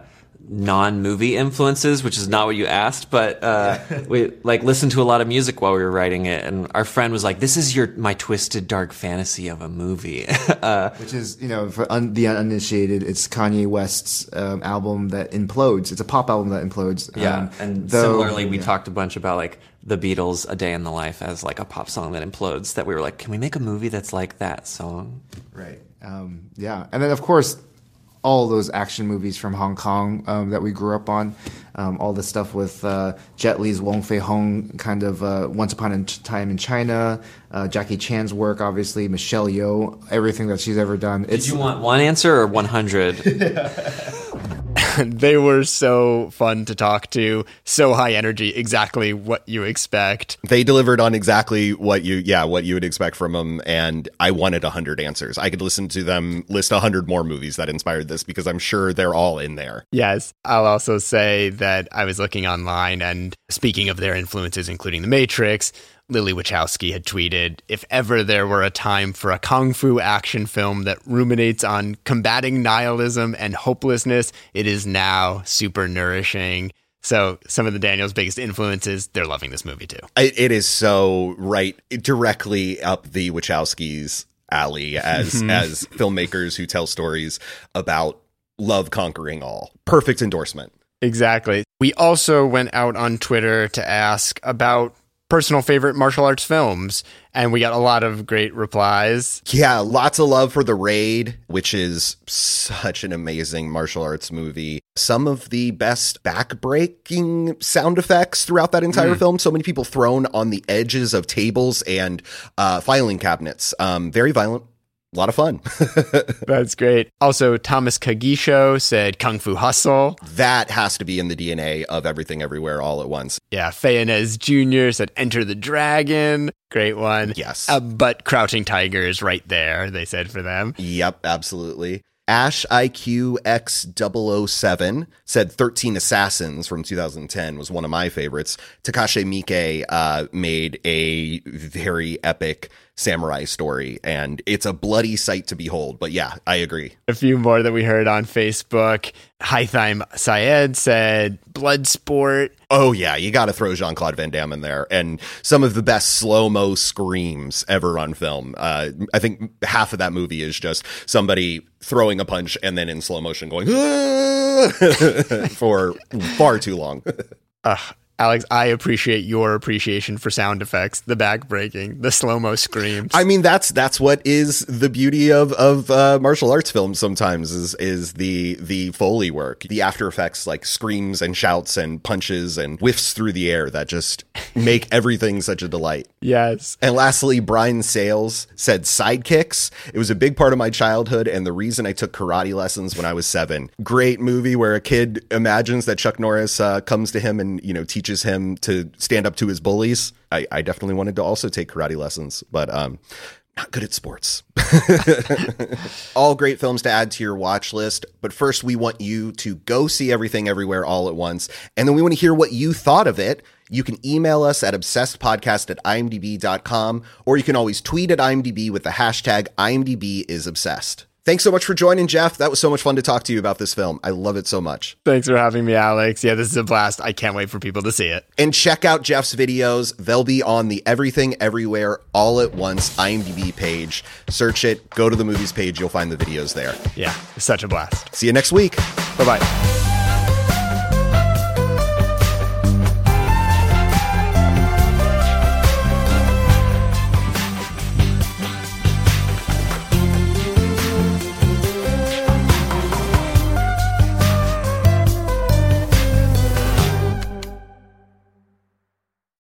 non-movie 0.49 1.37
influences, 1.37 2.03
which 2.05 2.17
is 2.17 2.29
not 2.29 2.47
what 2.47 2.57
you 2.57 2.67
asked, 2.67 3.11
but 3.11 3.43
uh, 3.43 3.79
we 4.09 4.33
like 4.43 4.63
listened 4.63 4.93
to 4.93 5.03
a 5.03 5.05
lot 5.05 5.21
of 5.21 5.29
music 5.29 5.61
while 5.61 5.73
we 5.73 5.79
were 5.83 5.91
writing 5.91 6.27
it. 6.27 6.45
And 6.45 6.71
our 6.75 6.85
friend 6.85 7.13
was 7.13 7.25
like, 7.25 7.41
"This 7.41 7.57
is 7.57 7.75
your 7.75 7.89
my 7.97 8.15
twisted 8.15 8.69
dark 8.69 8.93
fantasy 8.93 9.49
of 9.49 9.61
a 9.63 9.69
movie." 9.69 10.27
uh, 10.63 10.91
which 10.97 11.13
is 11.15 11.41
you 11.41 11.49
know 11.49 11.69
for 11.71 11.91
un- 11.91 12.15
the 12.15 12.29
uninitiated 12.29 13.03
it's 13.03 13.27
kanye 13.29 13.67
west's 13.67 14.29
um, 14.33 14.63
album 14.63 15.09
that 15.11 15.33
implodes 15.33 15.93
it's 15.93 16.01
a 16.01 16.05
pop 16.05 16.31
album 16.31 16.51
that 16.51 16.65
implodes 16.65 17.11
yeah, 17.17 17.39
Um, 17.39 17.51
and 17.61 17.89
though- 17.91 18.21
similarly, 18.21 18.47
we 18.47 18.59
yeah. 18.59 18.65
talked 18.65 18.89
a 18.89 18.93
bunch 18.93 19.17
about 19.17 19.37
like 19.37 19.59
the 19.83 19.99
Beatles' 19.99 20.49
"A 20.49 20.57
Day 20.57 20.73
in 20.73 20.83
the 20.85 20.91
Life" 20.91 21.23
as 21.23 21.45
like 21.45 21.59
a 21.61 21.65
pop 21.65 21.89
song 21.91 22.13
that 22.13 22.23
implodes. 22.29 22.75
That 22.75 22.87
we 22.87 22.95
were 22.95 23.01
like, 23.01 23.19
"Can 23.19 23.31
we 23.31 23.39
make 23.39 23.57
a 23.57 23.61
movie 23.61 23.89
that's 23.89 24.13
like 24.13 24.39
that 24.39 24.67
song?" 24.69 25.23
right 25.53 25.81
um, 26.03 26.51
yeah 26.57 26.87
and 26.93 27.03
then 27.03 27.11
of 27.11 27.23
course 27.23 27.57
all 28.27 28.49
those 28.49 28.69
action 28.71 29.07
movies 29.07 29.37
from 29.37 29.55
Hong 29.55 29.77
Kong 29.77 30.25
um, 30.27 30.51
that 30.51 30.61
we 30.61 30.73
grew 30.73 30.97
up 30.97 31.09
on, 31.09 31.33
um, 31.77 31.99
all 32.01 32.13
the 32.13 32.23
stuff 32.23 32.55
with 32.55 32.85
uh, 32.85 33.15
Jet 33.37 33.61
Li's 33.61 33.81
Wong 33.81 34.03
Fei 34.03 34.19
Hong, 34.19 34.71
kind 34.79 35.03
of 35.03 35.23
uh, 35.23 35.49
Once 35.51 35.73
Upon 35.73 35.93
a 35.93 36.05
Time 36.05 36.51
in 36.51 36.57
China, 36.59 37.21
uh, 37.53 37.69
Jackie 37.69 37.97
Chan's 37.97 38.35
work, 38.35 38.61
obviously 38.61 39.07
Michelle 39.09 39.47
Yeoh, 39.47 40.03
everything 40.11 40.49
that 40.49 40.61
she's 40.61 40.79
ever 40.79 40.97
done. 40.97 41.23
Did 41.23 41.47
you 41.47 41.57
want 41.57 41.81
one 41.81 42.01
answer 42.01 42.35
or 42.35 42.47
one 42.47 42.65
hundred? 42.65 43.17
they 44.99 45.37
were 45.37 45.65
so 45.65 46.31
fun 46.31 46.65
to 46.67 46.75
talk 46.75 47.11
to, 47.11 47.45
so 47.65 47.93
high 47.95 48.13
energy, 48.13 48.51
exactly 48.55 49.13
what 49.13 49.47
you 49.49 49.63
expect. 49.63 50.39
they 50.49 50.65
delivered 50.65 51.01
on 51.01 51.15
exactly 51.15 51.73
what 51.75 52.03
you 52.03 52.17
yeah 52.17 52.45
what 52.45 52.65
you 52.65 52.75
would 52.75 52.85
expect 52.85 53.17
from 53.17 53.33
them 53.33 53.61
and 53.67 54.09
i 54.21 54.31
wanted 54.31 54.63
100 54.63 55.01
answers 55.01 55.39
i 55.39 55.51
could 55.51 55.61
listen 55.61 55.89
to 55.89 56.03
them 56.03 56.45
list 56.49 56.71
100 56.71 57.09
more 57.09 57.25
movies 57.25 57.57
that 57.57 57.69
inspired 57.69 58.09
this 58.09 58.23
because 58.23 58.47
i'm 58.47 58.59
sure 58.59 58.93
they're 58.93 59.15
all 59.15 59.39
in 59.39 59.55
there 59.57 59.85
Yes, 59.93 60.35
I'll 60.45 60.67
also 60.67 60.99
say 60.99 61.51
that 61.51 61.66
I 61.67 62.05
was 62.05 62.19
looking 62.19 62.47
online 62.47 63.03
and 63.03 63.35
speaking 63.49 63.89
of 63.89 63.97
their 63.99 64.15
influences, 64.15 64.69
including 64.69 65.03
The 65.03 65.09
Matrix, 65.09 65.73
Lily 66.09 66.33
Wachowski 66.33 66.93
had 66.93 67.05
tweeted 67.05 67.61
If 67.69 67.85
ever 67.91 68.23
there 68.23 68.47
were 68.47 68.63
a 68.63 68.71
time 68.71 69.13
for 69.13 69.33
a 69.33 69.39
kung 69.39 69.73
fu 69.73 70.01
action 70.01 70.47
film 70.47 70.85
that 70.85 70.99
ruminates 71.07 71.65
on 71.65 71.97
combating 72.05 72.63
nihilism 72.63 73.35
and 73.39 73.55
hopelessness, 73.55 74.33
it 74.55 74.67
is 74.67 74.87
now 74.87 75.43
super 75.45 75.89
nourishing. 75.89 76.73
So, 77.03 77.39
some 77.47 77.67
of 77.67 77.73
the 77.73 77.79
Daniels' 77.79 78.13
biggest 78.13 78.39
influences, 78.39 79.09
they're 79.09 79.27
loving 79.27 79.51
this 79.51 79.65
movie 79.65 79.87
too. 79.87 80.01
it, 80.17 80.39
it 80.39 80.53
is 80.53 80.67
so 80.67 81.35
right 81.39 81.79
directly 81.89 82.83
up 82.83 83.13
the 83.13 83.31
wachowskis 83.31 84.27
alley 84.51 84.97
as 84.99 85.35
mm-hmm. 85.35 85.51
as 85.51 85.85
filmmakers 85.93 86.57
who 86.57 86.67
tell 86.67 86.87
stories 86.87 87.39
about 87.75 88.21
love 88.59 88.91
conquering 88.91 89.43
all 89.43 89.73
perfect 89.85 90.23
endorsement 90.23 90.73
Exactly. 91.03 91.65
We 91.79 91.93
also 91.95 92.47
went 92.47 92.71
out 92.73 92.97
on 92.97 93.19
Twitter 93.19 93.69
to 93.69 93.89
ask 93.89 94.41
about 94.43 94.95
personal 95.29 95.61
favorite 95.61 95.97
martial 95.97 96.25
arts 96.25 96.45
films. 96.45 97.03
And 97.35 97.53
we 97.53 97.61
got 97.61 97.73
a 97.73 97.79
lot 97.79 98.03
of 98.03 98.27
great 98.27 98.55
replies. 98.55 99.43
Yeah, 99.49 99.81
lots 99.81 100.19
of 100.19 100.29
love 100.29 100.53
for 100.53 100.65
The 100.65 100.75
Raid, 100.75 101.37
which 101.49 101.75
is 101.75 102.17
such 102.27 103.05
an 103.05 103.13
amazing 103.13 103.69
martial 103.69 104.03
arts 104.03 104.31
movie. 104.33 104.79
Some 104.97 105.27
of 105.27 105.51
the 105.51 105.73
best 105.73 106.23
back-breaking 106.23 107.61
sound 107.61 107.99
effects 107.99 108.45
throughout 108.45 108.73
that 108.73 108.85
entire 108.85 109.15
film. 109.17 109.39
So 109.39 109.51
many 109.51 109.65
people 109.65 109.85
thrown 109.85 110.27
on 110.27 110.51
the 110.51 110.65
edges 110.69 111.13
of 111.13 111.27
tables 111.27 111.83
and 111.83 112.23
uh, 112.57 112.81
filing 112.81 113.19
cabinets. 113.19 113.75
Um, 113.79 114.11
very 114.11 114.33
violent. 114.33 114.65
A 115.17 115.19
lot 115.19 115.29
of 115.31 115.35
fun. 115.35 115.61
That's 116.47 116.75
great. 116.75 117.09
Also, 117.23 117.57
Thomas 117.57 117.97
Kagisho 117.99 118.79
said 118.81 119.19
Kung 119.19 119.39
Fu 119.39 119.55
Hustle. 119.55 120.19
that 120.35 120.71
has 120.71 120.99
to 120.99 121.07
be 121.07 121.19
in 121.19 121.29
the 121.29 121.37
DNA 121.37 121.85
of 121.85 122.05
everything 122.05 122.43
everywhere 122.43 122.83
all 122.83 123.01
at 123.01 123.09
once. 123.09 123.41
Yeah, 123.51 123.71
Fayanez 123.71 124.39
Jr. 124.39 124.93
said 124.93 125.11
Enter 125.17 125.43
the 125.43 125.55
Dragon. 125.55 126.51
Great 126.71 126.99
one. 126.99 127.33
Yes. 127.35 127.67
Uh, 127.69 127.81
but 127.81 128.25
Crouching 128.25 128.65
Tiger 128.67 129.01
is 129.01 129.23
right 129.23 129.47
there, 129.49 129.91
they 129.91 130.05
said 130.05 130.31
for 130.31 130.43
them. 130.43 130.75
Yep, 130.77 131.21
absolutely. 131.25 132.03
Ash 132.29 132.67
IQ 132.73 133.37
X007 133.45 135.07
said 135.25 135.53
13 135.53 135.97
Assassins 135.97 136.67
from 136.67 136.83
2010 136.83 137.57
was 137.57 137.71
one 137.71 137.85
of 137.85 137.91
my 137.91 138.09
favorites. 138.09 138.57
Takashi 138.83 139.25
Miike 139.25 139.85
uh, 139.89 140.27
made 140.33 140.81
a 140.85 141.39
very 141.41 142.23
epic 142.25 142.71
samurai 142.97 143.45
story, 143.45 144.01
and 144.03 144.43
it's 144.45 144.67
a 144.67 144.73
bloody 144.73 145.15
sight 145.15 145.47
to 145.49 145.55
behold. 145.55 146.01
But 146.01 146.11
yeah, 146.11 146.35
I 146.47 146.57
agree. 146.57 146.95
A 147.07 147.15
few 147.15 147.39
more 147.39 147.63
that 147.63 147.73
we 147.73 147.85
heard 147.85 148.09
on 148.09 148.25
Facebook. 148.25 149.13
Haitham 149.41 150.03
Syed 150.19 150.77
said 150.77 151.39
Bloodsport. 151.53 152.51
Oh 152.69 152.91
yeah, 152.91 153.15
you 153.15 153.31
got 153.31 153.47
to 153.47 153.53
throw 153.53 153.75
Jean 153.77 153.95
Claude 153.95 154.17
Van 154.17 154.31
Damme 154.31 154.53
in 154.53 154.61
there, 154.61 154.89
and 154.91 155.21
some 155.43 155.63
of 155.63 155.75
the 155.75 155.83
best 155.83 156.15
slow 156.15 156.49
mo 156.49 156.75
screams 156.75 157.65
ever 157.69 157.97
on 157.97 158.13
film. 158.13 158.57
Uh, 158.59 158.89
I 159.15 159.21
think 159.21 159.53
half 159.65 159.93
of 159.93 160.01
that 160.01 160.13
movie 160.13 160.43
is 160.43 160.59
just 160.59 160.85
somebody 161.07 161.65
throwing 161.81 162.19
a 162.19 162.25
punch 162.25 162.59
and 162.65 162.77
then 162.77 162.89
in 162.89 163.01
slow 163.01 163.21
motion 163.21 163.49
going 163.49 163.67
for 165.51 165.95
far 166.37 166.59
too 166.59 166.75
long. 166.75 167.05
Ugh, 167.65 167.95
Alex, 168.19 168.45
I 168.51 168.67
appreciate 168.67 169.25
your 169.25 169.55
appreciation 169.55 170.17
for 170.17 170.31
sound 170.31 170.63
effects, 170.63 171.01
the 171.01 171.17
back 171.17 171.49
breaking, 171.49 172.01
the 172.01 172.11
slow 172.11 172.41
mo 172.41 172.55
screams. 172.55 173.11
I 173.13 173.25
mean, 173.25 173.43
that's 173.43 173.69
that's 173.71 174.01
what 174.01 174.23
is 174.25 174.61
the 174.61 174.89
beauty 174.89 175.31
of 175.31 175.53
of 175.53 175.91
uh, 175.91 176.19
martial 176.21 176.51
arts 176.51 176.71
films. 176.71 176.99
Sometimes 176.99 177.53
is 177.53 177.75
is 177.75 178.15
the 178.15 178.55
the 178.55 178.93
foley 178.93 179.31
work, 179.31 179.65
the 179.65 179.83
after 179.83 180.07
effects, 180.07 180.47
like 180.47 180.65
screams 180.65 181.21
and 181.21 181.37
shouts 181.37 181.77
and 181.77 182.03
punches 182.03 182.57
and 182.57 182.79
whiffs 182.81 183.13
through 183.13 183.33
the 183.33 183.51
air 183.51 183.69
that 183.69 183.87
just 183.89 184.25
make 184.55 184.89
everything 184.93 185.43
such 185.43 185.63
a 185.63 185.69
delight. 185.69 186.09
yes. 186.21 186.79
And 186.81 186.95
lastly, 186.95 187.41
Brian 187.41 187.83
Sales 187.83 188.47
said 188.57 188.83
sidekicks. 188.85 189.71
It 189.93 189.99
was 189.99 190.09
a 190.11 190.15
big 190.15 190.37
part 190.37 190.53
of 190.53 190.59
my 190.59 190.71
childhood 190.71 191.29
and 191.29 191.45
the 191.47 191.53
reason 191.53 191.85
I 191.85 191.93
took 191.93 192.13
karate 192.13 192.55
lessons 192.55 192.97
when 192.97 193.05
I 193.05 193.13
was 193.13 193.27
seven. 193.27 193.71
Great 193.83 194.21
movie 194.21 194.57
where 194.57 194.75
a 194.75 194.81
kid 194.81 195.25
imagines 195.31 195.85
that 195.85 195.99
Chuck 195.99 196.19
Norris 196.19 196.61
uh, 196.61 196.81
comes 196.81 197.13
to 197.13 197.21
him 197.21 197.41
and, 197.41 197.63
you 197.63 197.75
know, 197.75 197.85
teaches 197.85 198.06
him 198.23 198.57
to 198.59 198.91
stand 198.99 199.27
up 199.27 199.37
to 199.37 199.47
his 199.47 199.61
bullies. 199.61 200.13
I, 200.33 200.47
I 200.51 200.63
definitely 200.63 200.95
wanted 200.95 201.17
to 201.17 201.23
also 201.23 201.49
take 201.49 201.71
karate 201.71 201.97
lessons, 201.97 202.43
but 202.51 202.73
um, 202.73 202.99
not 203.57 203.71
good 203.71 203.85
at 203.85 203.93
sports. 203.95 204.43
all 206.17 206.35
great 206.35 206.61
films 206.61 206.83
to 206.83 206.91
add 206.91 207.11
to 207.13 207.25
your 207.25 207.35
watch 207.35 207.73
list. 207.73 208.05
But 208.21 208.33
first, 208.33 208.63
we 208.63 208.77
want 208.77 209.01
you 209.01 209.33
to 209.33 209.57
go 209.57 209.87
see 209.87 210.13
everything 210.13 210.49
everywhere 210.49 210.85
all 210.85 211.09
at 211.09 211.15
once. 211.15 211.49
And 211.77 211.89
then 211.89 211.95
we 211.95 212.03
want 212.03 212.13
to 212.13 212.21
hear 212.21 212.35
what 212.35 212.53
you 212.53 212.73
thought 212.73 213.07
of 213.07 213.19
it. 213.19 213.43
You 213.71 213.83
can 213.83 214.05
email 214.07 214.43
us 214.43 214.63
at 214.63 214.75
obsessedpodcast 214.75 215.71
at 215.71 215.83
imdb.com, 215.85 217.03
or 217.25 217.37
you 217.37 217.43
can 217.43 217.57
always 217.57 217.81
tweet 217.81 218.11
at 218.11 218.19
IMDb 218.19 218.71
with 218.71 218.85
the 218.85 218.91
hashtag 218.91 219.49
IMDb 219.57 220.25
is 220.29 220.47
obsessed. 220.47 221.07
Thanks 221.27 221.43
so 221.43 221.51
much 221.51 221.65
for 221.65 221.75
joining, 221.75 222.07
Jeff. 222.07 222.37
That 222.39 222.51
was 222.51 222.61
so 222.61 222.71
much 222.71 222.83
fun 222.83 222.95
to 222.95 223.03
talk 223.03 223.25
to 223.25 223.33
you 223.33 223.41
about 223.41 223.59
this 223.59 223.75
film. 223.75 223.99
I 224.05 224.11
love 224.11 224.37
it 224.37 224.47
so 224.47 224.61
much. 224.61 224.97
Thanks 225.05 225.27
for 225.27 225.37
having 225.37 225.65
me, 225.65 225.75
Alex. 225.75 226.23
Yeah, 226.23 226.37
this 226.37 226.49
is 226.49 226.57
a 226.57 226.63
blast. 226.63 227.01
I 227.01 227.13
can't 227.13 227.35
wait 227.35 227.51
for 227.51 227.59
people 227.59 227.83
to 227.83 227.91
see 227.91 228.07
it. 228.07 228.25
And 228.39 228.55
check 228.55 228.85
out 228.85 229.03
Jeff's 229.03 229.35
videos. 229.35 229.97
They'll 229.97 230.23
be 230.23 230.41
on 230.45 230.69
the 230.69 230.85
Everything 230.87 231.35
Everywhere 231.43 231.99
All 232.15 232.41
at 232.41 232.55
Once 232.55 232.97
IMDb 232.97 233.55
page. 233.55 234.05
Search 234.31 234.65
it, 234.65 234.89
go 234.91 235.11
to 235.11 235.17
the 235.17 235.25
movies 235.25 235.51
page. 235.51 235.81
You'll 235.81 235.89
find 235.89 236.13
the 236.13 236.17
videos 236.17 236.55
there. 236.55 236.77
Yeah, 236.95 237.13
such 237.39 237.65
a 237.65 237.69
blast. 237.69 238.15
See 238.15 238.29
you 238.29 238.33
next 238.33 238.53
week. 238.53 238.77
Bye 239.19 239.25
bye. 239.25 239.96